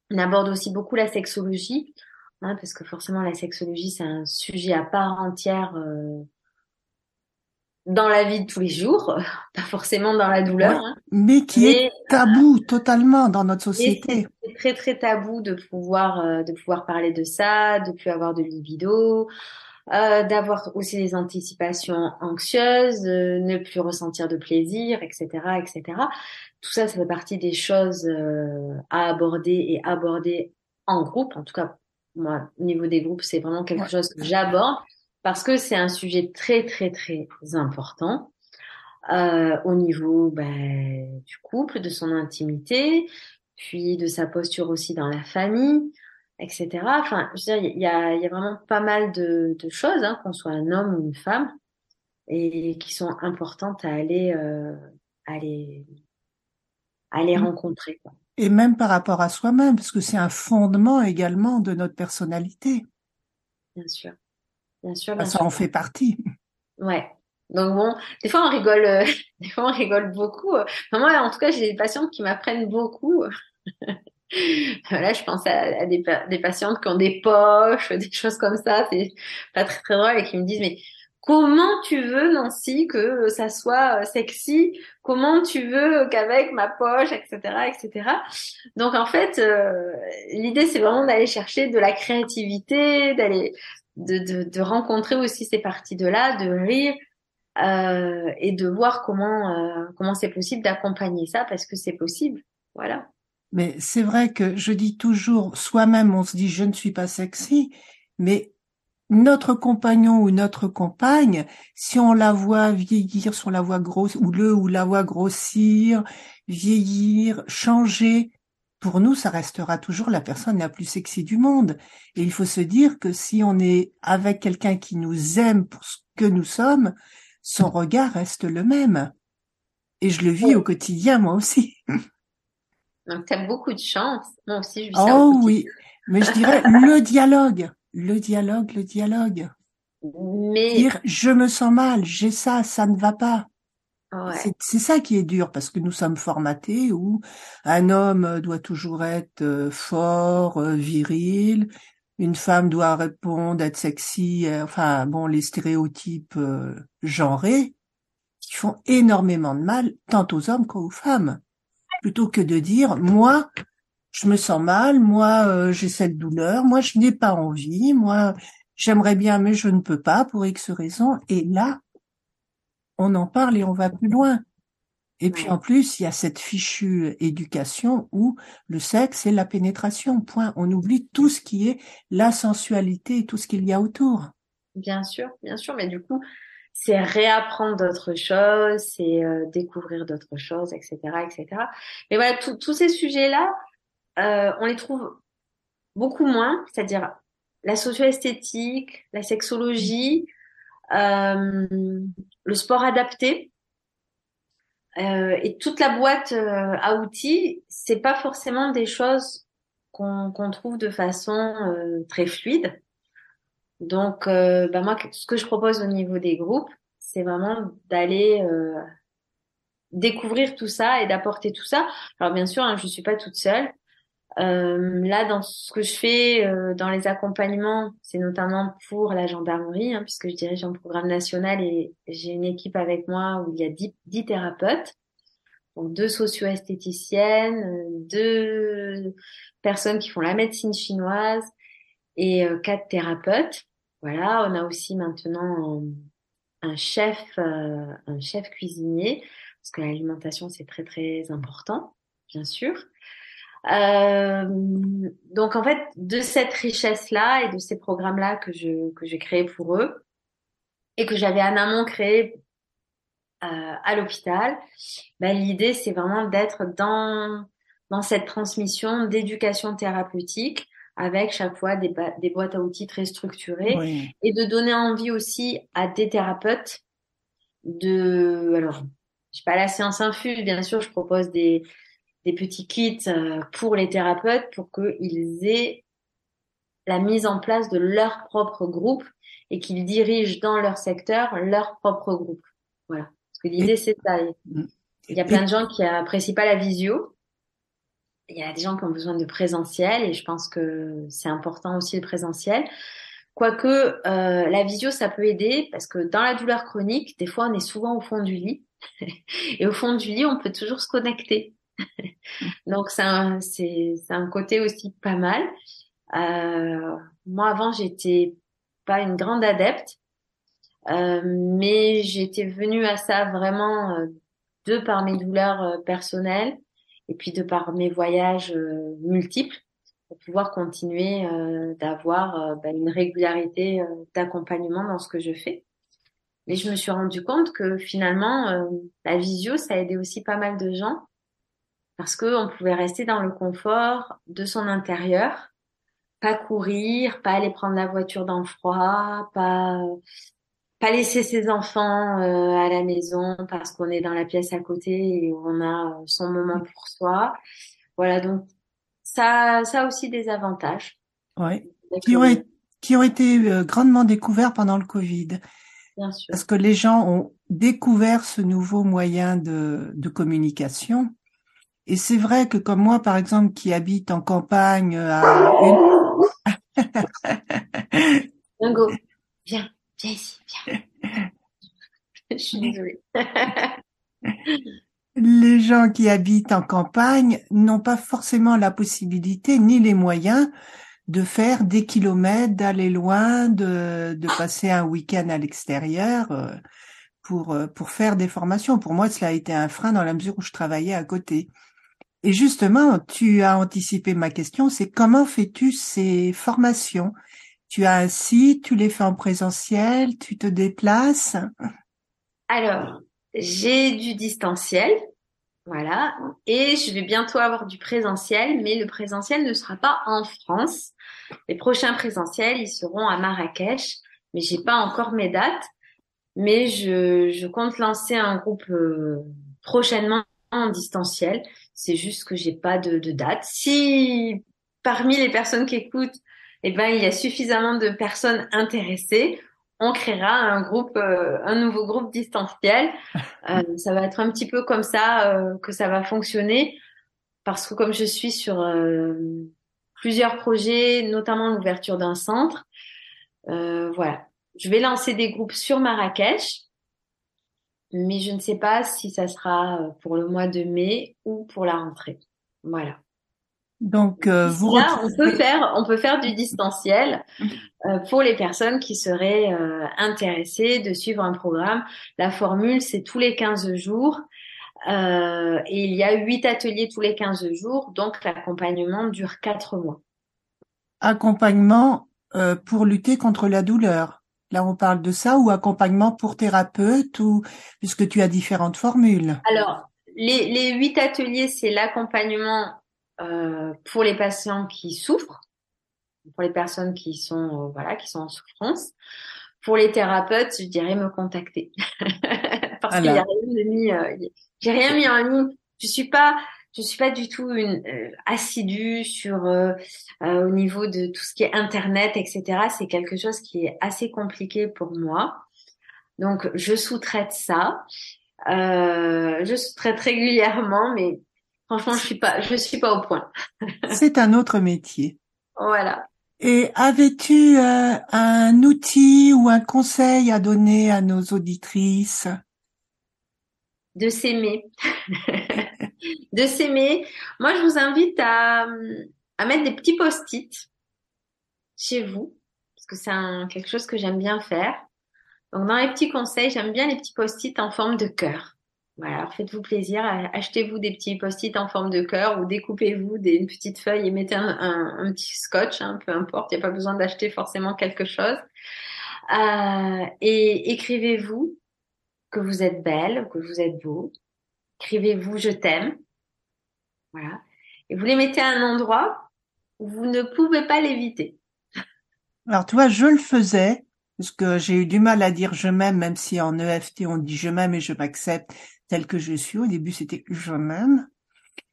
[0.09, 1.93] on aborde aussi beaucoup la sexologie,
[2.41, 5.75] hein, parce que forcément la sexologie c'est un sujet à part entière.
[5.75, 6.23] Euh,
[7.87, 9.17] dans la vie de tous les jours,
[9.53, 10.79] pas forcément dans la douleur.
[10.83, 10.95] Hein.
[11.11, 14.27] Mais qui est tabou totalement dans notre société.
[14.43, 18.33] C'est très très tabou de pouvoir euh, de pouvoir parler de ça, de plus avoir
[18.33, 19.29] de libido,
[19.93, 25.27] euh, d'avoir aussi des anticipations anxieuses, de ne plus ressentir de plaisir, etc.,
[25.59, 25.83] etc.
[26.61, 30.53] Tout ça, ça fait partie des choses euh, à aborder et aborder
[30.87, 31.37] en groupe.
[31.37, 31.77] En tout cas,
[32.15, 34.77] moi, au niveau des groupes, c'est vraiment quelque chose que j'aborde
[35.23, 38.31] parce que c'est un sujet très très très important
[39.11, 43.07] euh, au niveau ben, du couple, de son intimité,
[43.55, 45.93] puis de sa posture aussi dans la famille,
[46.39, 46.69] etc.
[46.83, 50.03] Enfin, je veux dire, il y a, y a, vraiment pas mal de, de choses,
[50.03, 51.51] hein, qu'on soit un homme ou une femme,
[52.27, 54.75] et qui sont importantes à aller, euh,
[55.25, 55.85] aller,
[57.11, 57.45] aller mmh.
[57.45, 57.99] rencontrer.
[58.03, 58.13] Quoi.
[58.35, 62.85] Et même par rapport à soi-même, parce que c'est un fondement également de notre personnalité.
[63.75, 64.11] Bien sûr.
[64.83, 66.17] Bien sûr, bah, ça en fait partie.
[66.77, 67.05] Ouais.
[67.49, 69.05] Donc bon, des fois on rigole, euh,
[69.39, 70.55] des fois on rigole beaucoup.
[70.91, 73.23] moi, en tout cas, j'ai des patientes qui m'apprennent beaucoup.
[74.91, 78.85] Là, je pense à, des, des, patientes qui ont des poches, des choses comme ça.
[78.91, 79.13] C'est
[79.53, 80.79] pas très très drôle et qui me disent mais
[81.21, 84.77] comment tu veux Nancy que ça soit sexy?
[85.01, 88.09] Comment tu veux qu'avec ma poche, etc., etc.
[88.75, 89.93] Donc en fait, euh,
[90.33, 93.53] l'idée c'est vraiment d'aller chercher de la créativité, d'aller
[93.97, 96.95] de, de, de, rencontrer aussi ces parties de là, de rire
[97.61, 102.41] euh, et de voir comment euh, comment c'est possible d'accompagner ça parce que c'est possible,
[102.75, 103.09] voilà.
[103.51, 107.07] Mais c'est vrai que je dis toujours, soi-même on se dit je ne suis pas
[107.07, 107.73] sexy,
[108.19, 108.53] mais
[109.09, 111.45] notre compagnon ou notre compagne,
[111.75, 115.03] si on la voit vieillir, si on la voit grosse ou le ou la voit
[115.03, 116.03] grossir,
[116.47, 118.31] vieillir, changer,
[118.79, 121.77] pour nous, ça restera toujours la personne la plus sexy du monde.
[122.15, 125.83] Et il faut se dire que si on est avec quelqu'un qui nous aime pour
[125.83, 126.93] ce que nous sommes,
[127.41, 129.11] son regard reste le même.
[130.01, 131.77] Et je le vis au quotidien, moi aussi.
[133.07, 134.27] Donc, tu as beaucoup de chance.
[134.45, 135.17] Moi aussi, je vis ça.
[135.17, 135.65] Oh oui.
[136.07, 137.71] Mais je dirais le dialogue.
[137.93, 139.49] Le dialogue, le dialogue.
[140.03, 140.75] Mais.
[140.75, 143.47] Dire, je me sens mal, j'ai ça, ça ne va pas.
[144.59, 147.21] C'est ça qui est dur parce que nous sommes formatés où
[147.65, 151.67] un homme doit toujours être euh, fort, euh, viril,
[152.17, 156.39] une femme doit répondre, être sexy, euh, enfin bon, les stéréotypes
[157.03, 157.75] genrés
[158.39, 161.41] qui font énormément de mal tant aux hommes qu'aux femmes.
[162.01, 163.49] Plutôt que de dire moi
[164.11, 168.35] je me sens mal, moi j'ai cette douleur, moi je n'ai pas envie, moi
[168.75, 171.19] j'aimerais bien mais je ne peux pas pour X raisons.
[171.27, 171.81] Et là,
[172.97, 174.39] on en parle et on va plus loin.
[175.19, 178.35] Et puis en plus, il y a cette fichue éducation où
[178.67, 180.21] le sexe est la pénétration.
[180.21, 180.53] Point.
[180.55, 181.79] On oublie tout ce qui est
[182.11, 184.29] la sensualité, tout ce qu'il y a autour.
[184.75, 186.21] Bien sûr, bien sûr, mais du coup,
[186.71, 191.47] c'est réapprendre d'autres choses, c'est euh, découvrir d'autres choses, etc., etc.
[192.11, 193.51] Mais voilà, tous ces sujets-là,
[194.19, 195.17] euh, on les trouve
[195.95, 197.11] beaucoup moins, c'est-à-dire
[197.63, 200.27] la socio-esthétique, la sexologie,
[200.93, 201.67] euh,
[202.47, 203.51] le sport adapté.
[204.97, 209.45] Euh, et toute la boîte euh, à outils, c'est pas forcément des choses
[209.91, 211.55] qu'on trouve de façon
[212.07, 212.71] très fluide.
[213.79, 216.69] Donc, bah moi, ce que je propose au niveau des groupes,
[216.99, 218.45] c'est vraiment d'aller
[219.91, 221.87] découvrir tout ça et d'apporter tout ça.
[222.19, 223.71] Alors bien sûr, hein, je suis pas toute seule.
[224.39, 229.25] Euh, là, dans ce que je fais euh, dans les accompagnements, c'est notamment pour la
[229.25, 233.53] gendarmerie, hein, puisque je dirige un programme national et j'ai une équipe avec moi où
[233.53, 234.93] il y a dix, thérapeutes,
[235.75, 239.15] donc deux socio-esthéticiennes, euh, deux
[239.63, 241.43] personnes qui font la médecine chinoise
[242.15, 243.63] et euh, quatre thérapeutes.
[244.03, 245.81] Voilà, on a aussi maintenant
[246.61, 249.23] un chef, un chef cuisinier,
[249.61, 251.95] parce que l'alimentation c'est très très important,
[252.31, 252.75] bien sûr.
[253.65, 254.45] Euh,
[255.33, 259.45] donc en fait, de cette richesse-là et de ces programmes-là que je que j'ai créés
[259.45, 260.05] pour eux
[260.97, 262.41] et que j'avais en amont créé
[263.43, 264.57] euh, à l'hôpital,
[265.19, 267.45] ben, l'idée c'est vraiment d'être dans
[267.89, 274.11] dans cette transmission d'éducation thérapeutique avec chaque fois des, des boîtes à outils très structurées
[274.23, 276.81] et de donner envie aussi à des thérapeutes
[277.63, 278.83] de alors
[279.31, 281.63] je sais pas la séance infuse bien sûr je propose des
[282.27, 285.85] des petits kits euh, pour les thérapeutes pour qu'ils aient
[286.85, 289.05] la mise en place de leur propre groupe
[289.49, 292.45] et qu'ils dirigent dans leur secteur leur propre groupe.
[292.89, 293.05] Voilà.
[293.05, 294.17] Parce que l'idée, c'est ça.
[295.07, 297.15] Il y a plein de gens qui apprécient pas la visio.
[298.27, 301.29] Il y a des gens qui ont besoin de présentiel et je pense que c'est
[301.29, 302.65] important aussi le présentiel.
[303.35, 307.47] Quoique euh, la visio, ça peut aider parce que dans la douleur chronique, des fois,
[307.47, 308.65] on est souvent au fond du lit.
[309.59, 311.53] et au fond du lit, on peut toujours se connecter.
[312.67, 315.41] Donc c'est un, c'est, un côté aussi pas mal.
[316.15, 318.35] Euh, moi avant j'étais
[318.85, 319.99] pas une grande adepte,
[320.89, 324.07] euh, mais j'étais venue à ça vraiment euh,
[324.65, 326.57] de par mes douleurs euh, personnelles
[327.09, 329.57] et puis de par mes voyages euh, multiples
[330.07, 331.27] pour pouvoir continuer
[331.81, 333.83] d'avoir bah, une régularité
[334.15, 335.65] d'accompagnement dans ce que je fais.
[336.47, 338.69] Mais je me suis rendu compte que finalement,
[339.03, 341.01] la visio, ça a aidé aussi pas mal de gens
[341.97, 345.49] parce qu'on pouvait rester dans le confort de son intérieur,
[346.19, 349.81] pas courir, pas aller prendre la voiture dans le froid, pas
[350.79, 354.59] pas laisser ses enfants euh, à la maison parce qu'on est dans la pièce à
[354.59, 357.33] côté et on a son moment pour soi.
[357.97, 358.45] Voilà, donc
[359.01, 360.99] ça, ça a aussi des avantages.
[361.39, 361.71] Oui.
[362.05, 362.43] Qui ont,
[362.79, 365.39] qui ont été euh, grandement découverts pendant le Covid.
[365.97, 366.27] Bien sûr.
[366.29, 371.09] Parce que les gens ont découvert ce nouveau moyen de, de communication
[371.87, 375.21] et c'est vrai que comme moi, par exemple, qui habite en campagne euh, à
[378.59, 378.91] Dingo,
[379.45, 379.69] viens,
[379.99, 380.81] viens ici, viens.
[382.31, 383.01] Je suis désolée.
[385.15, 390.49] les gens qui habitent en campagne n'ont pas forcément la possibilité ni les moyens
[391.07, 396.53] de faire des kilomètres, d'aller loin, de, de passer un week-end à l'extérieur euh,
[397.23, 398.77] pour, euh, pour faire des formations.
[398.77, 401.49] Pour moi, cela a été un frein dans la mesure où je travaillais à côté.
[402.27, 407.13] Et justement, tu as anticipé ma question, c'est comment fais-tu ces formations?
[407.69, 411.37] Tu as un site, tu les fais en présentiel, tu te déplaces?
[412.49, 412.99] Alors,
[413.33, 414.91] j'ai du distanciel.
[415.67, 416.17] Voilà.
[416.45, 420.91] Et je vais bientôt avoir du présentiel, mais le présentiel ne sera pas en France.
[421.47, 423.99] Les prochains présentiels, ils seront à Marrakech,
[424.33, 425.63] mais j'ai pas encore mes dates.
[426.35, 429.23] Mais je, compte lancer un groupe euh,
[429.63, 431.41] prochainement en distanciel.
[431.79, 433.43] C'est juste que j'ai pas de, de date.
[433.43, 434.43] Si
[434.81, 436.17] parmi les personnes qui écoutent,
[436.63, 439.39] eh ben il y a suffisamment de personnes intéressées,
[439.79, 442.91] on créera un groupe, euh, un nouveau groupe distanciel.
[443.49, 446.77] Euh, ça va être un petit peu comme ça euh, que ça va fonctionner,
[447.45, 448.61] parce que comme je suis sur
[449.93, 452.65] plusieurs projets, notamment l'ouverture d'un centre,
[453.45, 454.27] voilà,
[454.59, 456.66] je vais lancer des groupes sur Marrakech,
[457.93, 461.65] mais je ne sais pas si ça sera pour le mois de mai ou pour
[461.65, 462.19] la rentrée.
[462.63, 462.97] Voilà.
[463.79, 467.23] Donc vous là, on peut faire, on peut faire du distanciel.
[467.85, 471.83] Euh, pour les personnes qui seraient euh, intéressées de suivre un programme.
[472.17, 474.19] La formule, c'est tous les 15 jours.
[474.89, 479.77] Euh, et il y a huit ateliers tous les 15 jours, donc l'accompagnement dure quatre
[479.77, 480.01] mois.
[481.01, 482.07] Accompagnement
[482.65, 484.16] pour lutter contre la douleur.
[484.51, 487.43] Là, on parle de ça ou accompagnement pour thérapeute ou
[487.79, 489.41] puisque tu as différentes formules.
[489.49, 492.73] Alors, les huit ateliers, c'est l'accompagnement
[493.83, 495.41] pour les patients qui souffrent
[496.33, 498.91] pour les personnes qui sont euh, voilà qui sont en souffrance.
[499.63, 501.71] Pour les thérapeutes, je dirais me contacter
[502.81, 503.91] parce qu'il y a rien de mis.
[503.91, 504.29] Euh,
[504.59, 505.55] j'ai rien mis en ligne.
[505.79, 506.37] Je suis pas
[506.77, 509.43] je suis pas du tout une euh, assidue sur
[510.21, 512.67] au niveau de tout ce qui est internet, etc.
[512.77, 515.35] C'est quelque chose qui est assez compliqué pour moi.
[516.19, 517.83] Donc je sous-traite ça.
[518.47, 521.19] je sous-traite régulièrement, mais
[521.67, 523.29] franchement je suis pas je suis pas au point.
[523.91, 525.17] C'est un autre métier.
[525.57, 526.07] Voilà.
[526.39, 532.27] Et avais-tu euh, un outil ou un conseil à donner à nos auditrices?
[533.95, 534.65] De s'aimer.
[536.33, 537.05] de s'aimer.
[537.39, 538.67] Moi, je vous invite à,
[539.45, 540.69] mettre des petits post-it
[541.77, 542.35] chez vous,
[542.75, 543.11] parce que c'est
[543.49, 544.75] quelque chose que j'aime bien faire.
[545.53, 548.57] Donc, dans les petits conseils, j'aime bien les petits post-it en forme de cœur.
[548.97, 550.03] Voilà, faites-vous plaisir,
[550.33, 554.33] achetez-vous des petits post-it en forme de cœur ou découpez-vous des petites feuilles et mettez
[554.33, 558.37] un, petit scotch, hein, peu importe, il n'y a pas besoin d'acheter forcément quelque chose.
[559.37, 561.59] Euh, et écrivez-vous
[562.31, 564.11] que vous êtes belle, que vous êtes beau.
[564.79, 565.97] Écrivez-vous je t'aime.
[567.13, 567.41] Voilà.
[567.89, 569.29] Et vous les mettez à un endroit
[569.79, 571.37] où vous ne pouvez pas l'éviter.
[572.47, 573.85] Alors, tu vois, je le faisais
[574.17, 577.17] parce que j'ai eu du mal à dire je m'aime, même si en EFT on
[577.17, 578.51] dit je m'aime et je m'accepte
[578.87, 579.59] tel que je suis.
[579.59, 581.07] Au début, c'était je m'aime.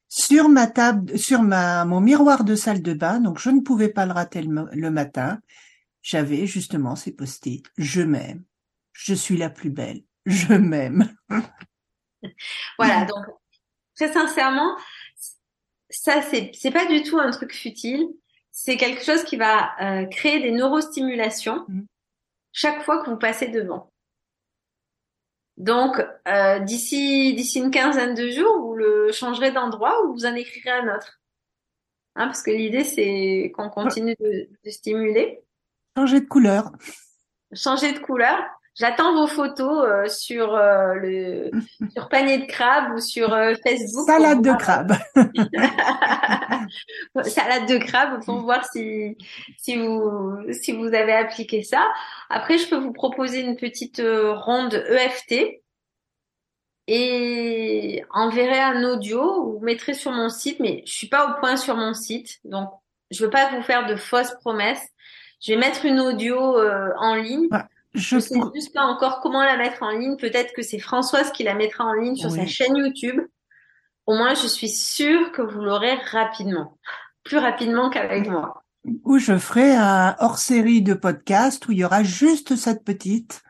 [0.07, 3.89] Sur ma table, sur ma, mon miroir de salle de bain, donc je ne pouvais
[3.89, 5.39] pas le rater le, matin,
[6.03, 7.65] j'avais justement ces post-it.
[7.77, 8.43] Je m'aime.
[8.93, 10.03] Je suis la plus belle.
[10.25, 11.09] Je m'aime.
[12.77, 13.05] voilà.
[13.05, 13.25] Donc,
[13.95, 14.77] très sincèrement,
[15.89, 18.07] ça, c'est, c'est pas du tout un truc futile.
[18.51, 21.81] C'est quelque chose qui va euh, créer des neurostimulations mmh.
[22.53, 23.91] chaque fois que vous passez devant.
[25.57, 30.35] Donc, euh, d'ici d'ici une quinzaine de jours, vous le changerez d'endroit ou vous en
[30.35, 31.21] écrirez un autre.
[32.15, 35.41] Hein, parce que l'idée, c'est qu'on continue de, de, stimuler.
[35.97, 36.71] Changer de couleur.
[37.53, 38.39] Changer de couleur.
[38.77, 41.49] J'attends vos photos euh, sur euh, le
[41.95, 44.05] sur panier de crabe ou sur euh, Facebook.
[44.05, 44.91] Salade de crabe.
[47.23, 49.15] Salade de crabe pour voir si
[49.57, 51.87] si vous si vous avez appliqué ça.
[52.29, 55.61] Après, je peux vous proposer une petite ronde EFT
[56.87, 61.55] et enverrai un audio ou mettrez sur mon site, mais je suis pas au point
[61.55, 62.69] sur mon site, donc
[63.09, 64.85] je veux pas vous faire de fausses promesses.
[65.41, 66.59] Je vais mettre une audio
[66.99, 67.47] en ligne.
[67.95, 70.17] Je ne sais juste pas encore comment la mettre en ligne.
[70.17, 73.21] Peut-être que c'est Françoise qui la mettra en ligne sur sa chaîne YouTube.
[74.05, 76.77] Au moins, je suis sûre que vous l'aurez rapidement.
[77.23, 78.63] Plus rapidement qu'avec moi.
[79.03, 83.41] Ou je ferai un hors-série de podcast où il y aura juste cette petite,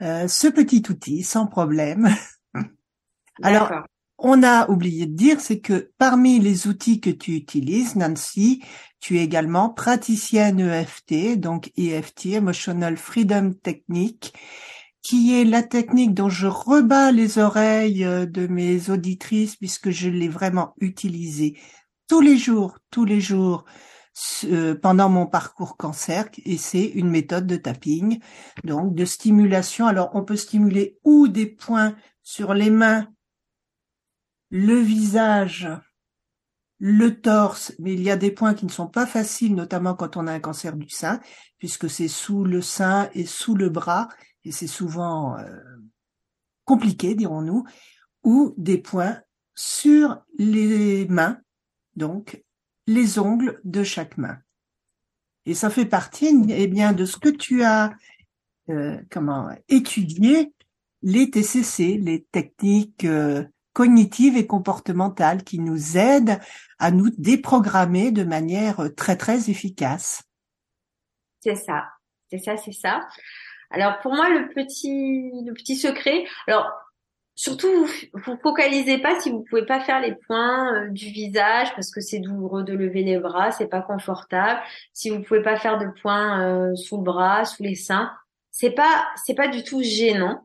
[0.00, 2.08] euh, ce petit outil, sans problème.
[3.42, 3.72] Alors,
[4.20, 8.62] on a oublié de dire, c'est que parmi les outils que tu utilises, Nancy,
[9.00, 14.34] tu es également praticienne EFT, donc EFT, Emotional Freedom Technique,
[15.02, 20.08] qui est la technique dont je rebats les oreilles euh, de mes auditrices puisque je
[20.08, 21.58] l'ai vraiment utilisée
[22.06, 23.64] tous les jours, tous les jours
[24.44, 28.20] euh, pendant mon parcours cancer et c'est une méthode de tapping,
[28.64, 29.86] donc de stimulation.
[29.86, 33.08] Alors on peut stimuler ou des points sur les mains,
[34.50, 35.68] le visage,
[36.78, 40.16] le torse, mais il y a des points qui ne sont pas faciles, notamment quand
[40.16, 41.20] on a un cancer du sein,
[41.58, 44.08] puisque c'est sous le sein et sous le bras,
[44.44, 45.58] et c'est souvent euh,
[46.64, 47.64] compliqué, dirons-nous,
[48.24, 49.20] ou des points
[49.54, 51.38] sur les mains,
[51.96, 52.42] donc
[52.86, 54.38] les ongles de chaque main.
[55.46, 57.94] Et ça fait partie, eh bien, de ce que tu as
[58.68, 60.52] euh, comment étudié
[61.02, 66.38] les TCC, les techniques euh, cognitives et comportementales qui nous aident
[66.78, 70.22] à nous déprogrammer de manière très très efficace.
[71.40, 71.84] C'est ça,
[72.30, 73.00] c'est ça, c'est ça.
[73.70, 76.70] Alors pour moi le petit le petit secret, alors
[77.36, 81.72] surtout vous, vous focalisez pas si vous pouvez pas faire les points euh, du visage
[81.74, 84.60] parce que c'est douloureux de lever les bras, c'est pas confortable.
[84.92, 88.10] Si vous pouvez pas faire de points euh, sous le bras, sous les seins,
[88.50, 90.44] c'est pas c'est pas du tout gênant.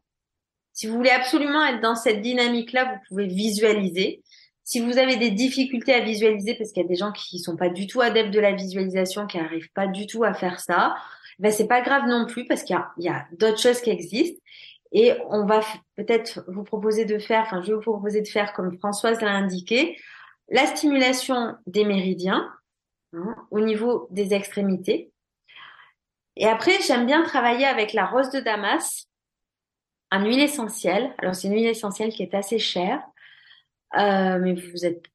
[0.75, 4.21] Si vous voulez absolument être dans cette dynamique-là, vous pouvez visualiser.
[4.65, 7.55] Si vous avez des difficultés à visualiser, parce qu'il y a des gens qui sont
[7.55, 10.95] pas du tout adeptes de la visualisation, qui arrivent pas du tout à faire ça,
[11.39, 14.41] ben c'est pas grave non plus parce qu'il y a, a d'autres choses qui existent.
[14.91, 15.61] Et on va
[15.95, 19.31] peut-être vous proposer de faire, enfin je vais vous proposer de faire comme Françoise l'a
[19.31, 19.97] indiqué,
[20.49, 22.51] la stimulation des méridiens
[23.13, 25.11] hein, au niveau des extrémités.
[26.35, 29.07] Et après, j'aime bien travailler avec la rose de Damas
[30.15, 31.13] en huile essentielle.
[31.17, 33.01] Alors c'est une huile essentielle qui est assez chère,
[33.97, 35.05] euh, mais vous êtes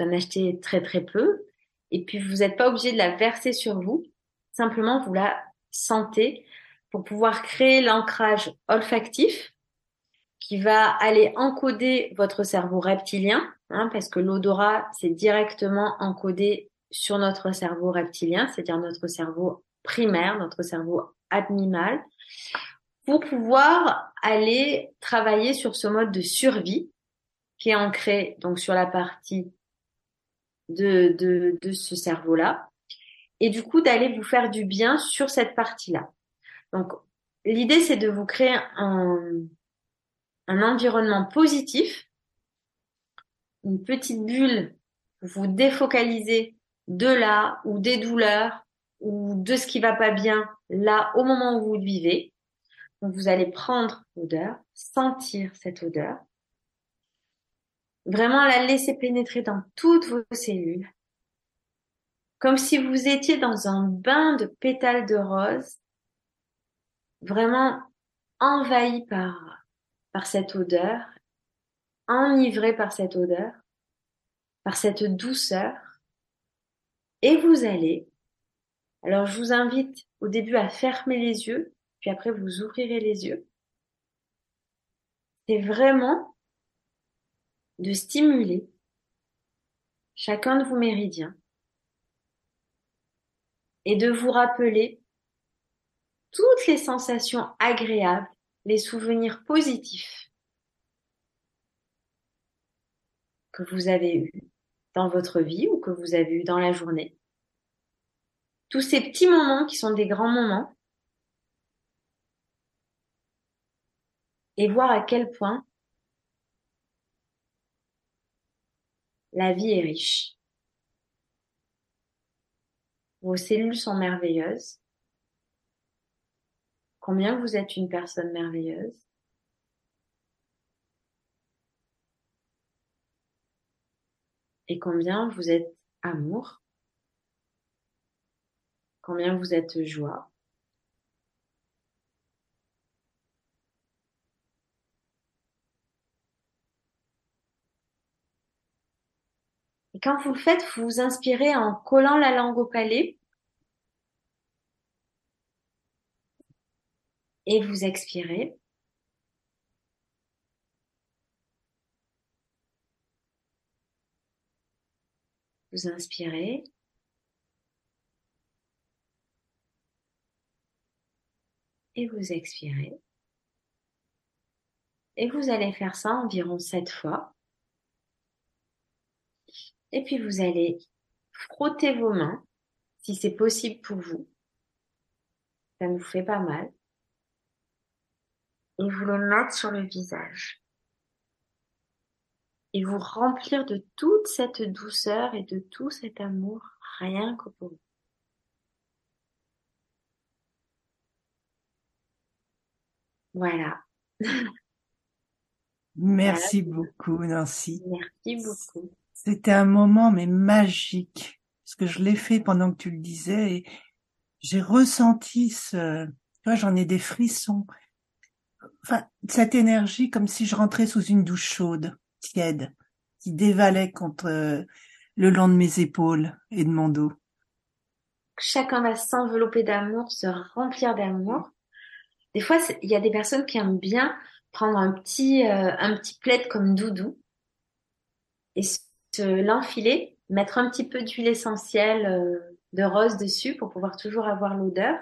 [0.00, 1.44] en achetez très très peu.
[1.90, 4.04] Et puis vous n'êtes pas obligé de la verser sur vous.
[4.52, 5.36] Simplement, vous la
[5.70, 6.46] sentez
[6.90, 9.52] pour pouvoir créer l'ancrage olfactif
[10.40, 17.18] qui va aller encoder votre cerveau reptilien, hein, parce que l'odorat, c'est directement encodé sur
[17.18, 22.00] notre cerveau reptilien, c'est-à-dire notre cerveau primaire, notre cerveau animal
[23.06, 26.90] pour pouvoir aller travailler sur ce mode de survie
[27.58, 29.50] qui est ancré donc sur la partie
[30.68, 31.14] de,
[31.62, 32.68] de, ce cerveau-là
[33.38, 36.10] et du coup d'aller vous faire du bien sur cette partie-là.
[36.72, 36.92] Donc
[37.44, 39.20] l'idée c'est de vous créer un,
[40.48, 42.08] un environnement positif,
[43.64, 44.74] une petite bulle
[45.20, 46.56] pour vous défocaliser
[46.88, 48.66] de là ou des douleurs
[49.00, 52.32] ou de ce qui va pas bien là au moment où vous vivez
[53.02, 56.18] donc vous allez prendre l'odeur, sentir cette odeur,
[58.06, 60.88] vraiment la laisser pénétrer dans toutes vos cellules,
[62.38, 65.78] comme si vous étiez dans un bain de pétales de rose,
[67.22, 67.82] vraiment
[68.40, 69.64] envahi par,
[70.12, 71.00] par cette odeur,
[72.08, 73.52] enivré par cette odeur,
[74.62, 75.74] par cette douceur,
[77.22, 78.08] et vous allez,
[79.02, 81.74] alors je vous invite au début à fermer les yeux
[82.06, 83.48] puis après vous ouvrirez les yeux.
[85.48, 86.36] C'est vraiment
[87.80, 88.70] de stimuler
[90.14, 91.36] chacun de vos méridiens
[93.86, 95.02] et de vous rappeler
[96.30, 98.30] toutes les sensations agréables,
[98.66, 100.30] les souvenirs positifs
[103.50, 104.32] que vous avez eus
[104.94, 107.18] dans votre vie ou que vous avez eus dans la journée.
[108.68, 110.75] Tous ces petits moments qui sont des grands moments
[114.56, 115.66] et voir à quel point
[119.32, 120.36] la vie est riche.
[123.20, 124.80] Vos cellules sont merveilleuses.
[127.00, 129.06] Combien vous êtes une personne merveilleuse.
[134.68, 136.62] Et combien vous êtes amour.
[139.02, 140.30] Combien vous êtes joie.
[150.06, 153.18] Quand vous le faites, vous inspirez en collant la langue au palais.
[157.46, 158.56] Et vous expirez.
[165.72, 166.64] Vous inspirez.
[171.96, 173.00] Et vous expirez.
[175.16, 177.35] Et vous allez faire ça environ sept fois.
[179.96, 180.76] Et puis vous allez
[181.32, 182.44] frotter vos mains,
[183.00, 184.28] si c'est possible pour vous.
[185.80, 186.70] Ça ne vous fait pas mal.
[188.78, 190.62] Et vous les mettre sur le visage.
[192.74, 196.60] Et vous remplir de toute cette douceur et de tout cet amour,
[196.98, 197.80] rien que pour vous.
[203.32, 203.82] Voilà.
[205.94, 207.82] Merci beaucoup, Nancy.
[207.86, 208.94] Merci beaucoup.
[209.16, 213.52] C'était un moment mais magique parce que je l'ai fait pendant que tu le disais
[213.54, 213.66] et
[214.40, 216.12] j'ai ressenti ce, tu
[216.44, 217.66] vois, j'en ai des frissons.
[218.84, 222.74] Enfin, cette énergie comme si je rentrais sous une douche chaude, tiède.
[223.18, 224.62] qui dévalait contre euh,
[225.16, 227.12] le long de mes épaules et de mon dos.
[228.38, 231.50] Chacun va s'envelopper d'amour, se remplir d'amour.
[232.34, 234.14] Des fois, il y a des personnes qui aiment bien
[234.52, 237.18] prendre un petit, euh, un petit plaid comme doudou
[238.56, 238.85] et se
[239.20, 244.54] l'enfiler, mettre un petit peu d'huile essentielle euh, de rose dessus pour pouvoir toujours avoir
[244.54, 244.98] l'odeur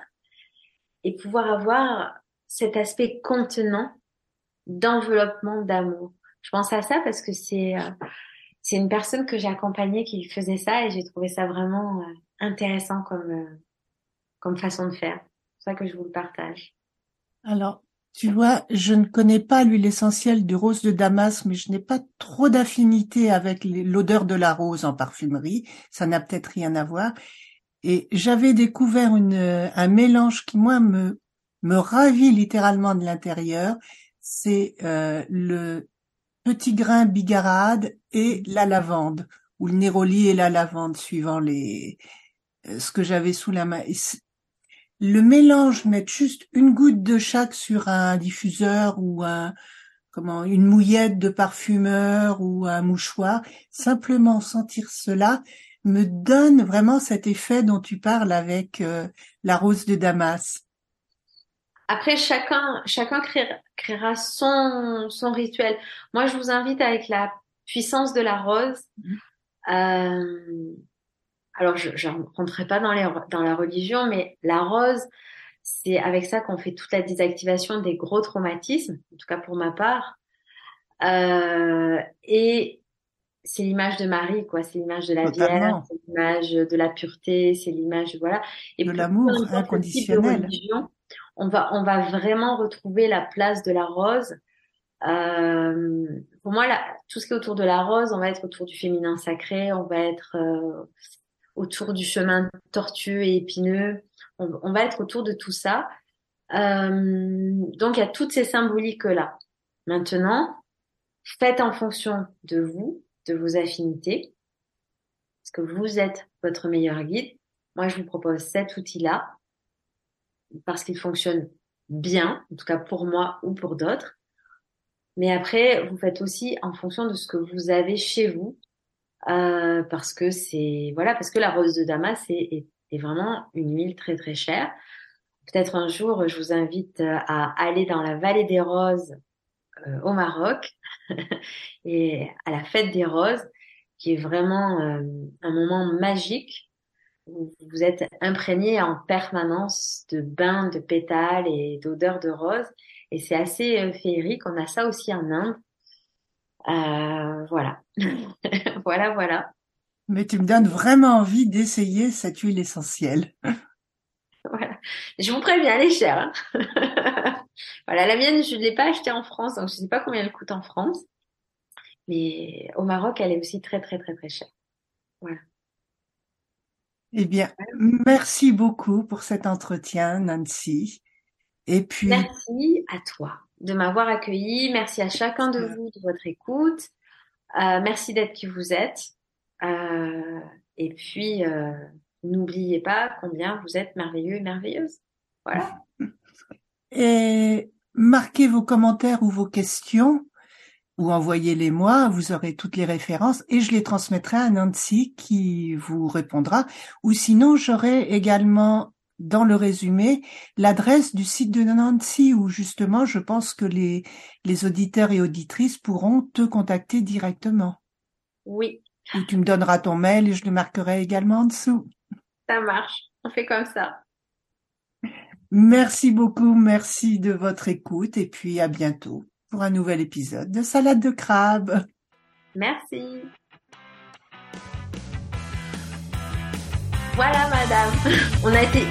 [1.03, 2.15] et pouvoir avoir
[2.47, 3.91] cet aspect contenant
[4.67, 6.13] d'enveloppement d'amour.
[6.43, 7.91] Je pense à ça parce que c'est euh,
[8.63, 12.15] c'est une personne que j'ai accompagnée qui faisait ça et j'ai trouvé ça vraiment euh,
[12.41, 13.61] intéressant comme euh,
[14.41, 15.21] comme façon de faire.
[15.59, 16.75] C'est ça que je vous le partage.
[17.45, 17.83] Alors,
[18.15, 21.81] tu vois, je ne connais pas l'huile essentielle du rose de Damas, mais je n'ai
[21.81, 25.69] pas trop d'affinité avec l'odeur de la rose en parfumerie.
[25.91, 27.13] Ça n'a peut-être rien à voir.
[27.83, 31.21] Et j'avais découvert une, un mélange qui, moi, me,
[31.63, 33.77] me ravit littéralement de l'intérieur.
[34.21, 35.89] C'est euh, le
[36.45, 39.27] petit grain bigarade et la lavande,
[39.59, 41.99] ou le néroli et la lavande, suivant les
[42.69, 43.83] euh, ce que j'avais sous la main.
[45.01, 49.55] Le mélange, mettre juste une goutte de chaque sur un diffuseur ou un
[50.15, 55.43] comment une mouillette de parfumeur ou un mouchoir, simplement sentir cela,
[55.85, 59.09] me donne vraiment cet effet dont tu parles avec euh,
[59.43, 60.61] la rose de Damas.
[61.89, 65.77] Après, chacun, chacun créera, créera, son, son rituel.
[66.15, 67.33] Moi, je vous invite avec la
[67.67, 68.81] puissance de la rose.
[69.03, 69.19] Mm-hmm.
[69.73, 70.77] Euh,
[71.55, 75.03] alors, je ne rentrerai pas dans, les, dans la religion, mais la rose,
[75.63, 79.57] c'est avec ça qu'on fait toute la désactivation des gros traumatismes, en tout cas pour
[79.57, 80.19] ma part.
[81.03, 82.81] Euh, et
[83.45, 84.63] c'est l'image de Marie, quoi.
[84.63, 88.43] C'est l'image de la Vierge, c'est l'image de la pureté, c'est l'image, voilà.
[88.79, 90.49] Et de l'amour inconditionnel.
[91.37, 94.35] on va, on va vraiment retrouver la place de la rose.
[95.07, 96.07] Euh,
[96.43, 98.67] pour moi, là, tout ce qui est autour de la rose, on va être autour
[98.67, 100.85] du féminin sacré, on va être euh,
[101.55, 104.03] autour du chemin tortueux et épineux,
[104.39, 105.89] on, va être autour de tout ça.
[106.53, 109.39] Euh, donc, il y a toutes ces symboliques là.
[109.87, 110.57] Maintenant,
[111.23, 114.35] faites en fonction de vous, de vos affinités,
[115.43, 117.37] parce que vous êtes votre meilleur guide.
[117.77, 119.37] Moi, je vous propose cet outil-là,
[120.65, 121.49] parce qu'il fonctionne
[121.89, 124.19] bien, en tout cas pour moi ou pour d'autres.
[125.17, 128.59] Mais après, vous faites aussi en fonction de ce que vous avez chez vous,
[129.29, 133.97] euh, parce que c'est voilà, parce que la rose de Damas est, vraiment une huile
[133.97, 134.71] très très chère.
[135.53, 139.17] Peut-être un jour, je vous invite à aller dans la vallée des roses
[139.87, 140.73] euh, au Maroc
[141.85, 143.45] et à la fête des roses,
[143.99, 145.03] qui est vraiment euh,
[145.43, 146.71] un moment magique
[147.27, 152.71] où vous êtes imprégné en permanence de bains de pétales et d'odeurs de roses.
[153.11, 154.47] Et c'est assez euh, féerique.
[154.47, 155.57] On a ça aussi en Inde.
[156.69, 157.83] Euh, voilà.
[158.85, 159.53] voilà, voilà.
[160.09, 163.33] Mais tu me donnes vraiment envie d'essayer cette huile essentielle.
[164.45, 164.79] voilà.
[165.19, 166.19] Je vous préviens, elle est chère.
[166.19, 166.33] Hein.
[167.87, 170.01] voilà, la mienne, je ne l'ai pas achetée en France, donc je ne sais pas
[170.01, 170.99] combien elle coûte en France.
[172.07, 174.49] Mais au Maroc, elle est aussi très, très, très, très chère.
[175.23, 175.39] Voilà.
[177.13, 177.51] Eh bien,
[178.07, 181.01] merci beaucoup pour cet entretien, Nancy.
[181.67, 182.09] Et puis.
[182.09, 184.71] Merci à toi de m'avoir accueilli.
[184.73, 186.89] Merci à chacun de vous de votre écoute.
[187.57, 189.01] Euh, merci d'être qui vous êtes.
[189.63, 190.41] Euh,
[190.77, 191.73] et puis, euh,
[192.23, 194.99] n'oubliez pas combien vous êtes merveilleux et merveilleuse.
[195.45, 195.79] Voilà.
[196.97, 200.25] Et marquez vos commentaires ou vos questions
[200.97, 205.75] ou envoyez-les moi, vous aurez toutes les références et je les transmettrai à Nancy qui
[205.75, 206.67] vous répondra.
[207.03, 210.23] Ou sinon, j'aurai également dans le résumé
[210.57, 214.03] l'adresse du site de Nancy où justement je pense que les,
[214.45, 217.81] les auditeurs et auditrices pourront te contacter directement.
[218.45, 218.83] Oui.
[219.15, 221.89] Ou tu me donneras ton mail et je le marquerai également en dessous.
[222.49, 224.01] Ça marche, on fait comme ça.
[225.51, 230.63] Merci beaucoup, merci de votre écoute et puis à bientôt pour un nouvel épisode de
[230.63, 231.87] Salade de crabe.
[232.55, 233.23] Merci.
[237.17, 237.91] Voilà, madame.
[238.43, 238.87] On a été